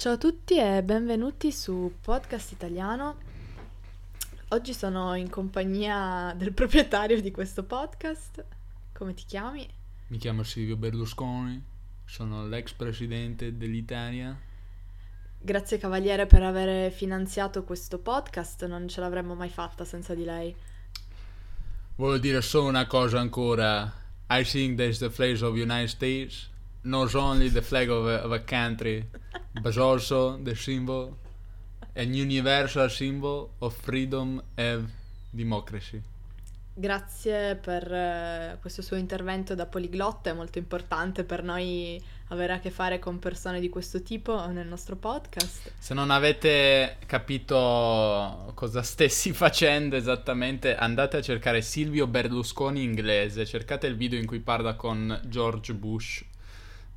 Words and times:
Ciao 0.00 0.14
a 0.14 0.16
tutti 0.16 0.56
e 0.56 0.82
benvenuti 0.82 1.52
su 1.52 1.92
Podcast 2.00 2.52
Italiano. 2.52 3.18
Oggi 4.48 4.72
sono 4.72 5.14
in 5.14 5.28
compagnia 5.28 6.32
del 6.38 6.54
proprietario 6.54 7.20
di 7.20 7.30
questo 7.30 7.64
podcast. 7.64 8.42
Come 8.94 9.12
ti 9.12 9.24
chiami? 9.26 9.68
Mi 10.06 10.16
chiamo 10.16 10.42
Silvio 10.42 10.76
Berlusconi, 10.76 11.62
sono 12.06 12.48
l'ex 12.48 12.72
presidente 12.72 13.58
dell'Italia. 13.58 14.34
Grazie 15.38 15.76
Cavaliere 15.76 16.24
per 16.24 16.44
aver 16.44 16.90
finanziato 16.90 17.62
questo 17.64 17.98
podcast, 17.98 18.64
non 18.64 18.88
ce 18.88 19.00
l'avremmo 19.00 19.34
mai 19.34 19.50
fatta 19.50 19.84
senza 19.84 20.14
di 20.14 20.24
lei. 20.24 20.56
Voglio 21.96 22.16
dire 22.16 22.40
solo 22.40 22.68
una 22.68 22.86
cosa 22.86 23.20
ancora. 23.20 23.92
I 24.30 24.44
think 24.44 24.78
that's 24.78 24.96
the 24.96 25.10
flag 25.10 25.42
of 25.42 25.52
the 25.52 25.60
United 25.60 25.88
States, 25.88 26.48
not 26.84 27.12
only 27.14 27.50
the 27.50 27.60
flag 27.60 27.90
of 27.90 28.06
a, 28.06 28.24
of 28.24 28.32
a 28.32 28.40
country, 28.40 29.06
but 29.60 29.76
also 29.76 30.38
the 30.42 30.54
symbol, 30.54 31.16
an 31.94 32.14
universal 32.14 32.88
symbol 32.88 33.50
of 33.60 33.74
freedom 33.74 34.42
and 34.56 34.88
democracy. 35.30 36.02
Grazie 36.72 37.56
per 37.56 37.92
eh, 37.92 38.58
questo 38.60 38.80
suo 38.80 38.96
intervento 38.96 39.54
da 39.54 39.66
poliglotta, 39.66 40.30
è 40.30 40.32
molto 40.32 40.58
importante 40.58 41.24
per 41.24 41.42
noi 41.42 42.02
avere 42.28 42.54
a 42.54 42.58
che 42.60 42.70
fare 42.70 42.98
con 42.98 43.18
persone 43.18 43.60
di 43.60 43.68
questo 43.68 44.02
tipo 44.02 44.46
nel 44.46 44.66
nostro 44.66 44.96
podcast. 44.96 45.72
Se 45.76 45.94
non 45.94 46.10
avete 46.10 46.96
capito 47.04 48.52
cosa 48.54 48.82
stessi 48.82 49.32
facendo 49.34 49.96
esattamente, 49.96 50.76
andate 50.76 51.18
a 51.18 51.22
cercare 51.22 51.60
Silvio 51.60 52.06
Berlusconi 52.06 52.82
inglese, 52.82 53.44
cercate 53.44 53.86
il 53.86 53.96
video 53.96 54.18
in 54.18 54.26
cui 54.26 54.40
parla 54.40 54.74
con 54.74 55.20
George 55.26 55.74
Bush, 55.74 56.24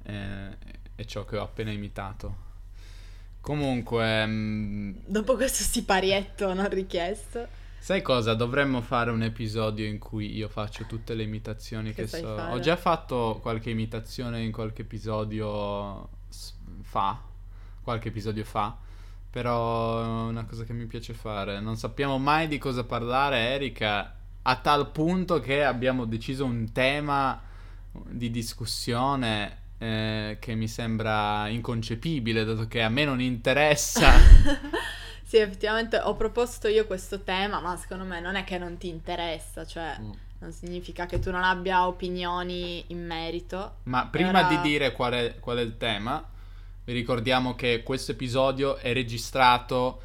eh, 0.03 0.81
è 1.03 1.05
ciò 1.05 1.25
che 1.25 1.37
ho 1.37 1.43
appena 1.43 1.71
imitato. 1.71 2.51
Comunque, 3.41 4.25
mm, 4.25 4.91
Dopo 5.05 5.35
questo 5.35 5.63
siparietto 5.63 6.53
non 6.53 6.69
richiesto. 6.69 7.45
sai 7.77 8.01
cosa? 8.01 8.33
Dovremmo 8.35 8.81
fare 8.81 9.11
un 9.11 9.21
episodio 9.21 9.85
in 9.85 9.99
cui 9.99 10.33
io 10.35 10.47
faccio 10.47 10.85
tutte 10.85 11.13
le 11.13 11.23
imitazioni 11.23 11.93
Che 11.93 12.03
che, 12.03 12.07
so. 12.07 12.35
fare? 12.35 12.53
Ho 12.53 12.59
già 12.59 12.77
fatto 12.77 13.39
qualche 13.41 13.69
imitazione 13.69 14.41
in 14.41 14.51
qualche 14.53 14.83
episodio 14.83 16.07
fa, 16.81 17.21
qualche 17.81 18.07
episodio 18.07 18.45
fa, 18.45 18.77
però 19.29 20.01
è 20.01 20.29
una 20.29 20.45
cosa 20.45 20.63
che 20.63 20.71
mi 20.73 20.85
piace 20.85 21.13
fare. 21.13 21.59
Non 21.59 21.75
sappiamo 21.75 22.17
mai 22.17 22.47
di 22.47 22.57
cosa 22.57 22.85
parlare, 22.85 23.39
Erika, 23.39 24.15
a 24.43 24.55
tal 24.57 24.89
punto 24.91 25.41
che 25.41 25.65
abbiamo 25.65 26.05
deciso 26.05 26.45
un 26.45 26.71
tema 26.71 27.41
di 27.91 28.31
discussione 28.31 29.57
eh, 29.83 30.37
che 30.39 30.55
mi 30.55 30.67
sembra 30.69 31.47
inconcepibile, 31.49 32.45
dato 32.45 32.67
che 32.67 32.81
a 32.81 32.89
me 32.89 33.03
non 33.05 33.19
interessa. 33.19 34.11
Sì, 35.25 35.37
effettivamente 35.39 35.97
ho 35.97 36.15
proposto 36.15 36.67
io 36.67 36.85
questo 36.85 37.21
tema, 37.21 37.59
ma 37.59 37.75
secondo 37.75 38.03
me 38.03 38.19
non 38.19 38.35
è 38.35 38.43
che 38.43 38.59
non 38.59 38.77
ti 38.77 38.87
interessa, 38.87 39.65
cioè 39.65 39.97
Mm. 39.99 40.11
non 40.39 40.51
significa 40.51 41.07
che 41.07 41.17
tu 41.17 41.31
non 41.31 41.43
abbia 41.43 41.87
opinioni 41.87 42.83
in 42.87 43.03
merito. 43.03 43.77
Ma 43.83 44.05
prima 44.05 44.29
Ora- 44.29 44.43
di 44.43 44.61
dire 44.61 44.91
qual 44.91 45.13
è, 45.13 45.39
qual 45.39 45.57
è 45.57 45.61
il 45.61 45.77
tema, 45.77 46.23
vi 46.83 46.93
ricordiamo 46.93 47.55
che 47.55 47.81
questo 47.81 48.11
episodio 48.11 48.75
è 48.75 48.93
registrato 48.93 50.01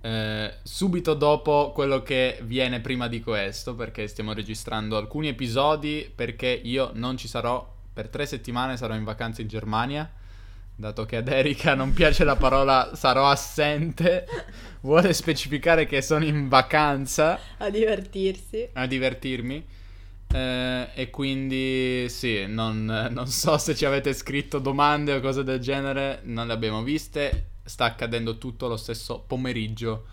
eh, 0.00 0.54
subito 0.64 1.14
dopo 1.14 1.70
quello 1.72 2.02
che 2.02 2.40
viene 2.42 2.80
prima 2.80 3.06
di 3.06 3.20
questo, 3.22 3.76
perché 3.76 4.08
stiamo 4.08 4.32
registrando 4.32 4.96
alcuni 4.96 5.28
episodi 5.28 6.10
perché 6.12 6.48
io 6.48 6.90
non 6.94 7.16
ci 7.16 7.28
sarò 7.28 7.73
per 7.94 8.08
tre 8.08 8.26
settimane, 8.26 8.76
sarò 8.76 8.94
in 8.94 9.04
vacanza 9.04 9.40
in 9.40 9.48
Germania. 9.48 10.10
Dato 10.76 11.06
che 11.06 11.18
ad 11.18 11.28
Erika 11.28 11.74
non 11.76 11.92
piace 11.94 12.24
la 12.24 12.34
parola 12.36 12.90
sarò 12.96 13.28
assente, 13.30 14.26
vuole 14.82 15.12
specificare 15.12 15.86
che 15.86 16.02
sono 16.02 16.24
in 16.24 16.48
vacanza 16.48 17.38
A 17.58 17.70
divertirsi. 17.70 18.68
a 18.72 18.86
divertirmi. 18.86 19.64
Eh, 20.34 20.88
e 20.94 21.10
quindi 21.10 22.08
sì, 22.08 22.44
non, 22.48 22.84
non 23.12 23.26
so 23.28 23.56
se 23.56 23.76
ci 23.76 23.84
avete 23.84 24.12
scritto 24.12 24.58
domande 24.58 25.12
o 25.14 25.20
cose 25.20 25.44
del 25.44 25.60
genere, 25.60 26.20
non 26.24 26.48
le 26.48 26.52
abbiamo 26.52 26.82
viste. 26.82 27.44
Sta 27.64 27.84
accadendo 27.84 28.36
tutto 28.38 28.66
lo 28.66 28.76
stesso 28.76 29.22
pomeriggio. 29.24 30.06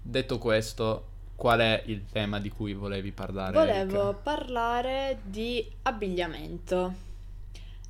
Detto 0.00 0.38
questo, 0.38 1.08
qual 1.36 1.60
è 1.60 1.82
il 1.86 2.06
tema 2.10 2.40
di 2.40 2.48
cui 2.48 2.72
volevi 2.72 3.12
parlare? 3.12 3.52
Volevo 3.52 4.08
Erika? 4.08 4.12
parlare 4.14 5.18
di 5.24 5.70
abbigliamento. 5.82 7.08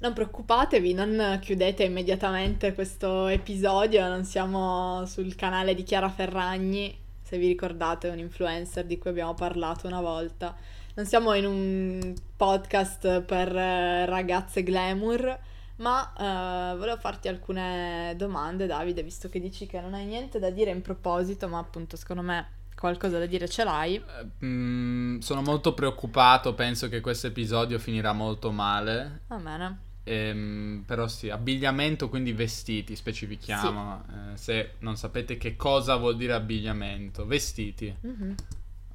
Non 0.00 0.14
preoccupatevi, 0.14 0.94
non 0.94 1.38
chiudete 1.42 1.84
immediatamente 1.84 2.72
questo 2.72 3.26
episodio, 3.26 4.08
non 4.08 4.24
siamo 4.24 5.04
sul 5.04 5.34
canale 5.34 5.74
di 5.74 5.82
Chiara 5.82 6.08
Ferragni, 6.08 6.98
se 7.20 7.36
vi 7.36 7.48
ricordate, 7.48 8.08
un 8.08 8.18
influencer 8.18 8.86
di 8.86 8.96
cui 8.96 9.10
abbiamo 9.10 9.34
parlato 9.34 9.86
una 9.86 10.00
volta. 10.00 10.56
Non 10.94 11.04
siamo 11.04 11.34
in 11.34 11.44
un 11.44 12.14
podcast 12.34 13.20
per 13.20 13.54
eh, 13.54 14.06
ragazze 14.06 14.62
glamour, 14.62 15.38
ma 15.76 16.12
eh, 16.14 16.76
volevo 16.78 16.96
farti 16.96 17.28
alcune 17.28 18.14
domande, 18.16 18.64
Davide, 18.64 19.02
visto 19.02 19.28
che 19.28 19.38
dici 19.38 19.66
che 19.66 19.82
non 19.82 19.92
hai 19.92 20.06
niente 20.06 20.38
da 20.38 20.48
dire 20.48 20.70
in 20.70 20.80
proposito, 20.80 21.46
ma 21.46 21.58
appunto 21.58 21.98
secondo 21.98 22.22
me 22.22 22.52
qualcosa 22.74 23.18
da 23.18 23.26
dire 23.26 23.46
ce 23.48 23.64
l'hai. 23.64 23.96
Eh, 23.96 24.46
mm, 24.46 25.18
sono 25.18 25.42
molto 25.42 25.74
preoccupato, 25.74 26.54
penso 26.54 26.88
che 26.88 27.02
questo 27.02 27.26
episodio 27.26 27.78
finirà 27.78 28.14
molto 28.14 28.50
male. 28.50 29.20
Va 29.26 29.36
bene. 29.36 29.88
Ehm, 30.10 30.82
però 30.84 31.06
sì, 31.06 31.30
abbigliamento, 31.30 32.08
quindi 32.08 32.32
vestiti, 32.32 32.96
specifichiamo. 32.96 34.02
Eh, 34.32 34.36
se 34.36 34.72
non 34.80 34.96
sapete 34.96 35.36
che 35.36 35.54
cosa 35.54 35.94
vuol 35.94 36.16
dire 36.16 36.32
abbigliamento, 36.32 37.26
vestiti. 37.26 37.94
Mhm. 38.00 38.34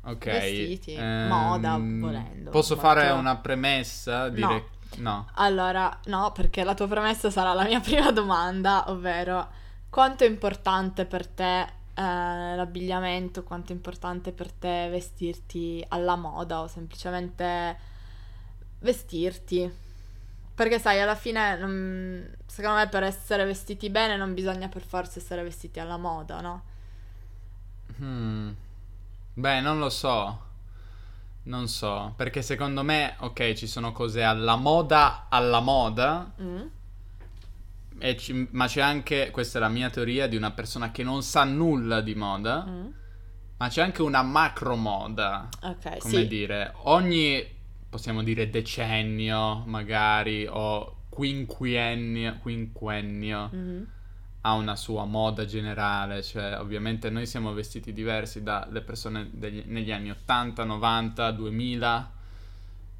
Ok. 0.01 0.25
Vestiti, 0.25 0.93
ehm, 0.93 1.27
moda, 1.27 1.77
volendo, 1.77 2.51
Posso 2.51 2.75
molto- 2.75 2.89
fare 2.89 3.09
una 3.11 3.37
premessa? 3.37 4.27
Dire... 4.27 4.73
No. 4.97 5.27
Allora, 5.35 5.99
no, 6.05 6.31
perché 6.33 6.63
la 6.63 6.73
tua 6.73 6.87
premessa 6.87 7.29
sarà 7.29 7.53
la 7.53 7.63
mia 7.63 7.79
prima 7.81 8.11
domanda, 8.11 8.89
ovvero 8.91 9.47
quanto 9.89 10.25
è 10.25 10.27
importante 10.27 11.05
per 11.05 11.27
te 11.27 11.61
eh, 11.61 11.65
l'abbigliamento, 11.95 13.43
quanto 13.43 13.71
è 13.71 13.75
importante 13.75 14.33
per 14.33 14.51
te 14.51 14.89
vestirti 14.89 15.83
alla 15.87 16.17
moda 16.17 16.59
o 16.61 16.67
semplicemente 16.67 17.77
vestirti? 18.79 19.83
Perché 20.55 20.79
sai, 20.79 21.01
alla 21.01 21.16
fine, 21.16 21.57
non- 21.57 22.35
secondo 22.45 22.77
me 22.77 22.88
per 22.88 23.03
essere 23.03 23.43
vestiti 23.45 23.89
bene 23.89 24.16
non 24.16 24.33
bisogna 24.33 24.69
per 24.69 24.83
forza 24.83 25.19
essere 25.19 25.43
vestiti 25.43 25.79
alla 25.79 25.97
moda, 25.97 26.39
no? 26.41 26.63
Hmm. 27.99 28.51
Beh, 29.33 29.61
non 29.61 29.79
lo 29.79 29.89
so. 29.89 30.44
Non 31.44 31.67
so, 31.67 32.13
perché 32.17 32.41
secondo 32.41 32.83
me, 32.83 33.15
ok, 33.19 33.53
ci 33.53 33.67
sono 33.67 33.91
cose 33.91 34.23
alla 34.23 34.55
moda, 34.55 35.27
alla 35.29 35.59
moda, 35.59 36.31
Mm? 36.39 36.69
e 37.97 38.17
ci- 38.17 38.47
ma 38.51 38.67
c'è 38.67 38.81
anche, 38.81 39.31
questa 39.31 39.57
è 39.57 39.61
la 39.61 39.69
mia 39.69 39.89
teoria, 39.89 40.27
di 40.27 40.35
una 40.35 40.51
persona 40.51 40.91
che 40.91 41.03
non 41.03 41.23
sa 41.23 41.44
nulla 41.45 42.01
di 42.01 42.13
moda, 42.15 42.65
Mm? 42.67 42.88
ma 43.57 43.67
c'è 43.69 43.81
anche 43.81 44.01
una 44.01 44.21
macro 44.21 44.75
moda. 44.75 45.49
Ok, 45.63 45.97
come 45.97 46.25
sì. 46.25 46.27
dire, 46.27 46.73
ogni, 46.83 47.54
possiamo 47.95 48.23
dire 48.23 48.50
decennio 48.50 49.63
magari, 49.67 50.45
o 50.50 50.95
quinquennio, 51.07 52.39
quinquennio 52.41 53.50
Mhm. 53.53 53.88
ha 54.41 54.53
una 54.53 54.75
sua 54.75 55.06
moda 55.06 55.45
generale, 55.45 56.22
cioè 56.22 56.59
ovviamente 56.59 57.09
noi 57.09 57.25
siamo 57.25 57.53
vestiti 57.53 57.94
diversi 57.94 58.44
dalle 58.44 58.81
persone 58.81 59.29
degli- 59.31 59.63
negli 59.67 59.94
anni 59.94 60.09
80, 60.11 60.66
90, 60.66 61.31
2000, 61.31 62.11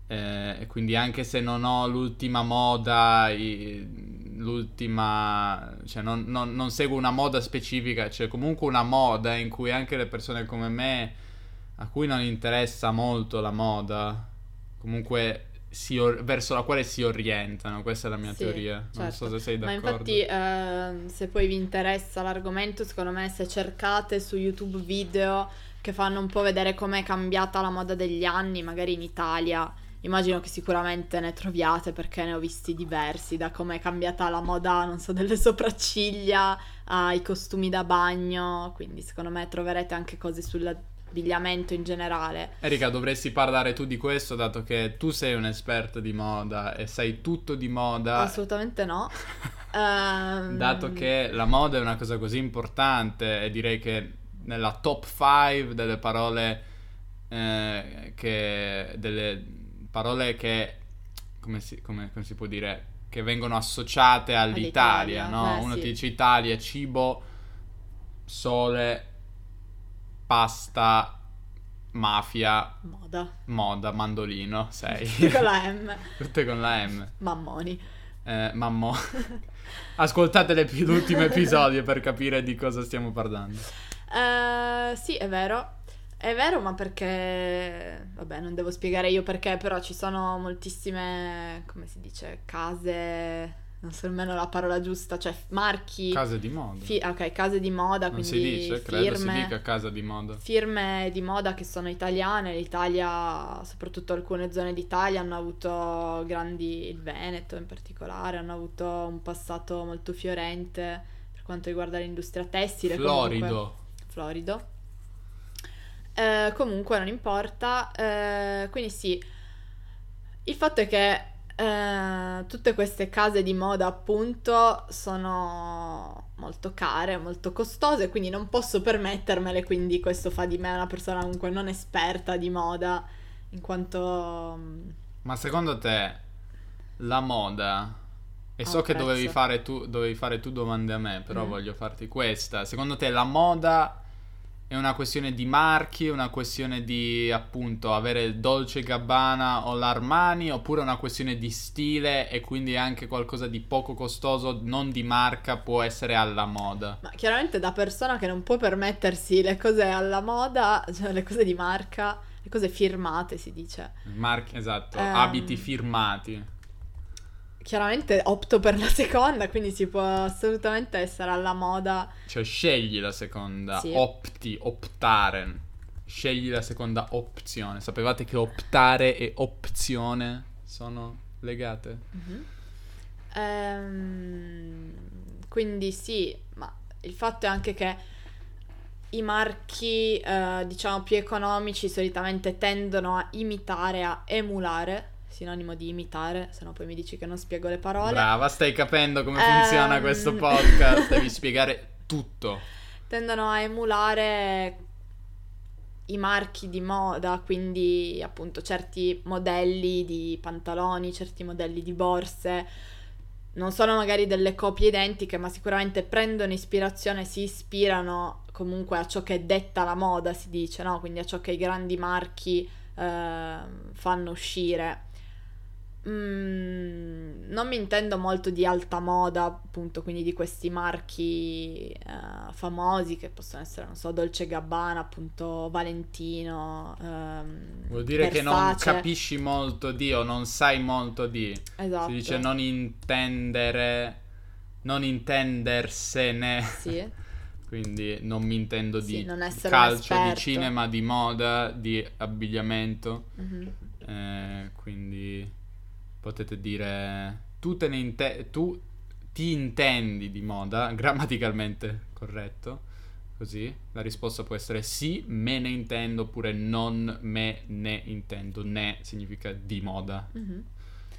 eh, 0.08 0.56
e 0.62 0.68
quindi 0.68 0.96
anche 0.96 1.26
se 1.26 1.42
non 1.42 1.66
ho 1.66 1.88
l'ultima 1.88 2.42
moda, 2.42 3.28
i- 3.32 4.34
l'ultima, 4.38 5.76
cioè 5.86 6.02
non, 6.04 6.24
non- 6.28 6.56
non 6.56 6.72
seguo 6.72 6.98
una 6.98 7.12
moda 7.12 7.42
specifica, 7.42 8.08
c'è 8.08 8.30
comunque 8.30 8.66
una 8.66 8.84
moda 8.84 9.36
in 9.36 9.50
cui 9.50 9.72
anche 9.72 9.98
le 9.98 10.06
persone 10.06 10.46
come 10.46 10.70
me, 10.70 11.14
a 11.76 11.88
cui 11.90 12.08
non 12.08 12.22
interessa 12.22 12.92
molto 12.92 13.42
la 13.42 13.52
moda, 13.52 14.30
comunque 14.86 15.48
si 15.70 15.98
or- 15.98 16.24
verso 16.24 16.54
la 16.54 16.62
quale 16.64 16.84
si 16.84 17.04
orientano, 17.04 17.82
questa 17.84 18.08
è 18.08 18.12
la 18.12 18.18
mia 18.18 18.34
Sì, 18.34 18.34
teoria, 18.34 18.88
non 18.94 19.12
certo. 19.12 19.28
so 19.28 19.30
se 19.30 19.40
sei 19.40 19.58
Ma 19.60 19.72
d'accordo. 19.72 19.72
infatti, 19.72 20.26
ehm, 20.28 21.08
se 21.08 21.28
poi 21.28 21.48
vi 21.48 21.56
interessa 21.56 22.22
l'argomento, 22.22 22.84
secondo 22.84 23.12
me, 23.12 23.30
se 23.30 23.48
cercate 23.48 24.20
su 24.20 24.36
YouTube 24.36 24.80
video 24.80 25.50
che 25.82 25.94
fanno 25.94 26.20
un 26.20 26.28
po' 26.28 26.42
vedere 26.42 26.74
com'è 26.74 27.04
cambiata 27.04 27.62
la 27.62 27.70
moda 27.70 27.96
degli 27.96 28.26
anni, 28.26 28.64
magari 28.64 28.94
in 28.94 29.02
Italia, 29.02 29.72
immagino 30.02 30.40
che 30.40 30.50
sicuramente 30.50 31.20
ne 31.20 31.34
troviate 31.34 31.94
perché 31.94 32.24
ne 32.26 32.34
ho 32.34 32.40
visti 32.40 32.74
diversi, 32.76 33.38
da 33.38 33.52
com'è 33.52 33.80
cambiata 33.80 34.30
la 34.30 34.42
moda, 34.42 34.86
non 34.86 35.00
so, 35.00 35.14
delle 35.14 35.38
sopracciglia 35.38 36.58
ai 36.86 37.22
costumi 37.22 37.70
da 37.70 37.84
bagno, 37.84 38.72
quindi 38.76 39.02
secondo 39.02 39.30
me 39.30 39.48
troverete 39.48 39.94
anche 39.94 40.18
cose 40.18 40.42
sulla 40.42 40.76
abbigliamento 41.08 41.74
in 41.74 41.84
generale. 41.84 42.56
Erika, 42.60 42.90
dovresti 42.90 43.32
parlare 43.32 43.74
tu 43.74 43.86
di 43.86 43.98
questo, 43.98 44.36
dato 44.36 44.64
che 44.64 44.96
tu 44.98 45.12
sei 45.12 45.34
un 45.34 45.46
esperto 45.46 46.00
di 46.00 46.14
moda 46.14 46.76
e 46.76 46.88
sai 46.88 47.22
tutto 47.22 47.56
di 47.56 47.68
moda. 47.68 48.20
Assolutamente 48.20 48.86
no. 48.86 49.10
um... 49.74 50.58
Dato 50.58 50.92
che 50.94 51.30
la 51.32 51.46
moda 51.46 51.78
è 51.78 51.82
una 51.82 51.96
cosa 51.96 52.18
così 52.18 52.38
importante 52.38 53.44
e 53.44 53.50
direi 53.50 53.80
che 53.80 54.12
nella 54.44 54.78
top 54.82 55.06
5 55.06 55.74
delle 55.74 55.98
parole 55.98 56.64
eh, 57.30 58.14
che 58.16 58.94
delle 58.98 59.44
parole 59.90 60.36
che 60.36 60.78
come 61.40 61.60
si, 61.60 61.82
come, 61.82 62.12
come 62.12 62.26
si 62.26 62.36
può 62.36 62.46
dire 62.46 62.94
che 63.10 63.22
vengono 63.22 63.56
associate 63.56 64.36
all'Italia, 64.36 65.26
all'Italia 65.26 65.28
no? 65.30 65.58
Beh, 65.60 65.64
Uno 65.64 65.74
sì. 65.76 65.80
ti 65.82 65.88
dice 65.88 66.06
Italia, 66.08 66.58
cibo, 66.58 67.24
sole, 68.26 69.06
pasta, 70.26 71.20
mafia, 71.92 72.76
moda, 72.82 73.32
moda 73.46 73.92
mandolino, 73.92 74.68
sei. 74.72 75.08
Tutte 75.16 75.32
con 75.32 75.44
la 75.44 75.72
M. 75.72 75.96
Tutte 76.18 76.46
con 76.46 76.62
la 76.62 76.88
M. 76.88 77.12
Mammoni. 77.20 77.80
Eh, 78.24 78.52
mammo. 78.54 78.94
Ascoltate 79.98 80.68
l'ultimo 80.84 81.22
episodio 81.22 81.84
per 81.84 82.00
capire 82.00 82.44
di 82.44 82.56
cosa 82.56 82.84
stiamo 82.84 83.12
parlando. 83.12 83.60
Uh, 84.10 84.96
sì, 84.96 85.16
è 85.16 85.28
vero. 85.28 85.84
È 86.18 86.34
vero, 86.34 86.60
ma 86.60 86.74
perché... 86.74 88.10
Vabbè, 88.14 88.40
non 88.40 88.56
devo 88.56 88.72
spiegare 88.72 89.10
io 89.10 89.22
perché, 89.22 89.58
però 89.58 89.80
ci 89.80 89.94
sono 89.94 90.38
moltissime, 90.40 91.64
come 91.68 91.86
si 91.88 92.00
dice, 92.00 92.42
case... 92.46 93.64
Non 93.86 93.94
so 93.94 94.08
nemmeno 94.08 94.34
la 94.34 94.48
parola 94.48 94.82
giusta, 94.82 95.20
cioè 95.20 95.36
marchi... 95.50 96.12
Case 96.12 96.40
di 96.40 96.50
moda. 96.50 96.84
Fi- 96.84 97.00
ok, 97.06 97.32
case 97.32 97.60
di 97.60 97.70
moda, 97.70 98.08
non 98.08 98.16
quindi 98.16 98.28
si 98.28 98.42
dice, 98.42 98.80
firme, 98.80 99.00
credo 99.00 99.16
si 99.16 99.32
dica 99.32 99.62
casa 99.62 99.90
di 99.92 100.02
moda. 100.02 100.36
Firme 100.38 101.10
di 101.14 101.22
moda 101.22 101.54
che 101.54 101.64
sono 101.64 101.88
italiane, 101.88 102.56
l'Italia, 102.56 103.64
soprattutto 103.64 104.14
alcune 104.14 104.52
zone 104.52 104.74
d'Italia 104.74 105.20
hanno 105.20 105.38
avuto 105.38 106.24
grandi, 106.26 106.90
il 106.90 107.00
Veneto 107.00 107.58
in 107.58 107.68
particolare, 107.68 108.38
hanno 108.38 108.54
avuto 108.54 108.86
un 108.86 109.22
passato 109.22 109.84
molto 109.84 110.14
fiorente 110.14 111.04
per 111.32 111.44
quanto 111.44 111.70
riguarda 111.70 112.00
l'industria 112.00 112.46
tessile. 112.46 112.96
Florido. 112.96 113.46
Comunque, 113.46 113.74
florido. 114.08 114.68
Eh, 116.16 116.54
comunque 116.56 116.98
non 116.98 117.08
importa. 117.08 117.92
Eh, 117.92 118.68
quindi 118.72 118.90
sì, 118.90 119.24
il 120.46 120.56
fatto 120.56 120.82
è 120.82 120.88
che 120.88 121.34
eh, 121.56 122.44
tutte 122.48 122.74
queste 122.74 123.10
case 123.10 123.42
di 123.42 123.54
moda 123.54 123.86
appunto 123.86 124.86
sono 124.90 126.30
molto 126.36 126.74
care, 126.74 127.18
molto 127.18 127.54
costose, 127.54 128.10
quindi 128.10 128.30
non 128.30 128.50
posso 128.50 128.82
permettermele, 128.82 129.64
quindi 129.64 130.00
questo 130.00 130.30
fa 130.30 130.46
di 130.46 130.58
me 130.58 130.74
una 130.74 130.88
persona 130.88 131.22
comunque 131.22 131.50
non 131.50 131.68
esperta 131.68 132.36
di 132.38 132.50
moda, 132.50 133.06
in 133.52 133.62
quanto... 133.62 134.56
Mm, 134.58 134.90
Ma 135.24 135.36
secondo 135.36 135.78
te 135.78 136.16
la 136.98 137.20
moda... 137.22 138.04
E 138.58 138.66
so 138.66 138.82
che 138.82 138.96
dovevi 138.96 139.28
fare, 139.28 139.62
tu, 139.62 139.86
dovevi 139.86 140.16
fare, 140.16 140.40
tu, 140.40 140.50
domande 140.50 140.94
a 140.94 140.98
me, 140.98 141.22
però 141.26 141.46
mm. 141.46 141.50
voglio 141.50 141.74
farti 141.74 142.08
questa. 142.08 142.64
Secondo 142.64 142.96
te 142.96 143.10
la 143.10 143.26
moda 143.26 144.05
è 144.68 144.76
una 144.76 144.96
questione 144.96 145.34
di 145.34 145.46
marchi, 145.46 146.08
una 146.08 146.30
questione 146.30 146.84
di 146.84 147.32
appunto 147.32 147.94
avere 147.94 148.24
il 148.24 148.40
Dolce 148.40 148.82
Gabbana 148.82 149.68
o 149.68 149.76
l'Armani, 149.76 150.50
oppure 150.50 150.82
una 150.82 150.98
questione 150.98 151.38
di 151.38 151.52
stile 151.52 152.30
e 152.30 152.42
quindi 152.42 152.76
anche 152.76 153.06
qualcosa 153.08 153.48
di 153.48 153.60
poco 153.60 153.94
costoso, 153.94 154.60
non 154.64 154.90
di 154.90 155.04
marca, 155.04 155.58
può 155.58 155.84
essere 155.84 156.16
alla 156.16 156.46
moda. 156.46 156.98
Ma 157.02 157.12
chiaramente 157.12 157.60
da 157.60 157.72
persona 157.72 158.18
che 158.18 158.26
non 158.26 158.42
può 158.42 158.58
permettersi 158.58 159.44
le 159.44 159.56
cose 159.56 159.84
alla 159.84 160.22
moda, 160.22 160.84
cioè 160.92 161.12
le 161.12 161.22
cose 161.22 161.44
di 161.44 161.54
marca, 161.54 162.20
le 162.42 162.50
cose 162.50 162.68
firmate 162.68 163.38
si 163.38 163.54
dice. 163.54 163.92
Marchi, 164.16 164.58
esatto, 164.58 164.98
um... 164.98 165.06
abiti 165.06 165.58
firmati 165.58 166.54
chiaramente 167.66 168.22
opto 168.26 168.60
per 168.60 168.78
la 168.78 168.88
seconda, 168.88 169.50
quindi 169.50 169.72
si 169.72 169.88
può 169.88 170.04
assolutamente 170.04 171.00
essere 171.00 171.32
alla 171.32 171.54
moda. 171.54 172.08
Cioè 172.28 172.44
scegli 172.44 173.00
la 173.00 173.12
seconda, 173.12 173.80
sì. 173.80 173.92
opti, 173.92 174.56
optare. 174.62 175.62
Scegli 176.06 176.52
la 176.52 176.62
seconda 176.62 177.08
opzione. 177.12 177.82
Sapevate 177.82 178.24
che 178.24 178.38
optare 178.38 179.18
e 179.18 179.34
opzione 179.38 180.44
sono 180.64 181.18
legate? 181.40 181.98
Mm-hmm. 182.16 182.44
Ehm, 183.34 184.94
quindi 185.50 185.92
sì, 185.92 186.38
ma 186.54 186.72
il 187.02 187.14
fatto 187.14 187.48
è 187.48 187.50
anche 187.50 187.74
che 187.74 187.96
i 189.10 189.24
marchi, 189.24 190.20
eh, 190.20 190.66
diciamo, 190.68 191.02
più 191.02 191.16
economici 191.16 191.90
solitamente 191.90 192.60
tendono 192.60 193.18
a 193.18 193.28
imitare, 193.32 194.04
a 194.04 194.22
emulare 194.26 195.14
sinonimo 195.36 195.76
di 195.76 195.90
imitare, 195.90 196.48
se 196.52 196.64
no 196.64 196.72
poi 196.72 196.86
mi 196.86 196.96
dici 196.96 197.18
che 197.18 197.26
non 197.26 197.38
spiego 197.38 197.68
le 197.68 197.78
parole. 197.78 198.12
Brava, 198.12 198.48
stai 198.48 198.72
capendo 198.72 199.26
come 199.26 199.44
um... 199.44 199.60
funziona 199.60 200.00
questo 200.00 200.34
podcast, 200.34 201.10
devi 201.10 201.30
spiegare 201.30 201.96
tutto. 202.06 202.58
Tendono 203.06 203.50
a 203.50 203.60
emulare 203.60 204.78
i 206.06 206.18
marchi 206.18 206.70
di 206.70 206.80
moda, 206.80 207.42
quindi 207.44 208.22
appunto 208.24 208.62
certi 208.62 209.20
modelli 209.26 210.06
di 210.06 210.40
pantaloni, 210.42 211.12
certi 211.12 211.44
modelli 211.44 211.84
di 211.84 211.92
borse. 211.92 212.66
Non 213.56 213.74
sono 213.74 213.96
magari 213.96 214.28
delle 214.28 214.56
copie 214.56 214.88
identiche, 214.88 215.38
ma 215.38 215.50
sicuramente 215.50 216.04
prendono 216.04 216.54
ispirazione, 216.54 217.26
si 217.26 217.44
ispirano 217.44 218.44
comunque 218.54 218.98
a 218.98 219.06
ciò 219.06 219.22
che 219.22 219.36
è 219.36 219.40
detta 219.42 219.84
la 219.84 219.96
moda, 219.96 220.32
si 220.34 220.50
dice, 220.50 220.82
no? 220.82 221.02
Quindi 221.02 221.20
a 221.20 221.26
ciò 221.26 221.42
che 221.42 221.52
i 221.52 221.58
grandi 221.58 221.98
marchi 221.98 222.70
eh, 222.96 223.58
fanno 223.92 224.32
uscire. 224.32 225.04
Mm, 226.08 227.50
non 227.50 227.68
mi 227.68 227.78
intendo 227.78 228.20
molto 228.20 228.52
di 228.52 228.64
alta 228.64 229.00
moda, 229.00 229.46
appunto, 229.46 230.04
quindi 230.04 230.22
di 230.22 230.34
questi 230.34 230.70
marchi 230.70 231.96
uh, 232.06 232.52
famosi 232.52 233.18
che 233.18 233.30
possono 233.30 233.64
essere, 233.64 233.88
non 233.88 233.96
so, 233.96 234.12
Dolce 234.12 234.46
Gabbana, 234.46 235.00
appunto, 235.00 235.70
Valentino. 235.72 236.96
Um, 237.00 237.88
Vuol 237.88 238.04
dire 238.04 238.30
Versace. 238.30 238.44
che 238.44 238.44
non 238.44 238.76
capisci 238.78 239.38
molto 239.38 239.92
di 239.92 240.14
o 240.14 240.22
non 240.22 240.46
sai 240.46 240.80
molto 240.80 241.26
di. 241.26 241.60
Esatto. 241.76 242.10
Si 242.10 242.14
dice 242.14 242.38
non 242.38 242.60
intendere, 242.60 244.22
non 244.84 245.04
intendersene. 245.04 246.62
Sì. 246.62 247.24
quindi 247.68 248.20
non 248.22 248.44
mi 248.44 248.56
intendo 248.56 249.00
di 249.00 249.28
sì, 249.50 249.68
calcio, 249.68 250.16
di 250.24 250.36
cinema, 250.36 250.88
di 250.88 251.02
moda, 251.02 251.72
di 251.72 252.06
abbigliamento. 252.18 253.32
Mm-hmm. 253.42 253.68
Eh, 254.08 254.72
quindi 254.76 255.64
potete 256.26 256.60
dire 256.60 257.44
tu, 257.60 257.78
te 257.78 257.88
ne 257.88 257.98
inte- 257.98 258.48
tu 258.50 258.82
ti 259.32 259.52
intendi 259.52 260.32
di 260.32 260.42
moda, 260.42 260.90
grammaticalmente 260.98 262.08
corretto, 262.14 262.82
così 263.38 263.72
la 263.92 264.02
risposta 264.02 264.42
può 264.42 264.56
essere 264.56 264.82
sì, 264.82 265.24
me 265.28 265.60
ne 265.60 265.70
intendo, 265.70 266.24
oppure 266.24 266.52
non 266.52 267.20
me 267.22 267.62
ne 267.68 268.02
intendo, 268.06 268.64
ne 268.64 268.98
significa 269.02 269.52
di 269.52 269.82
moda. 269.82 270.28
Mm-hmm. 270.36 270.60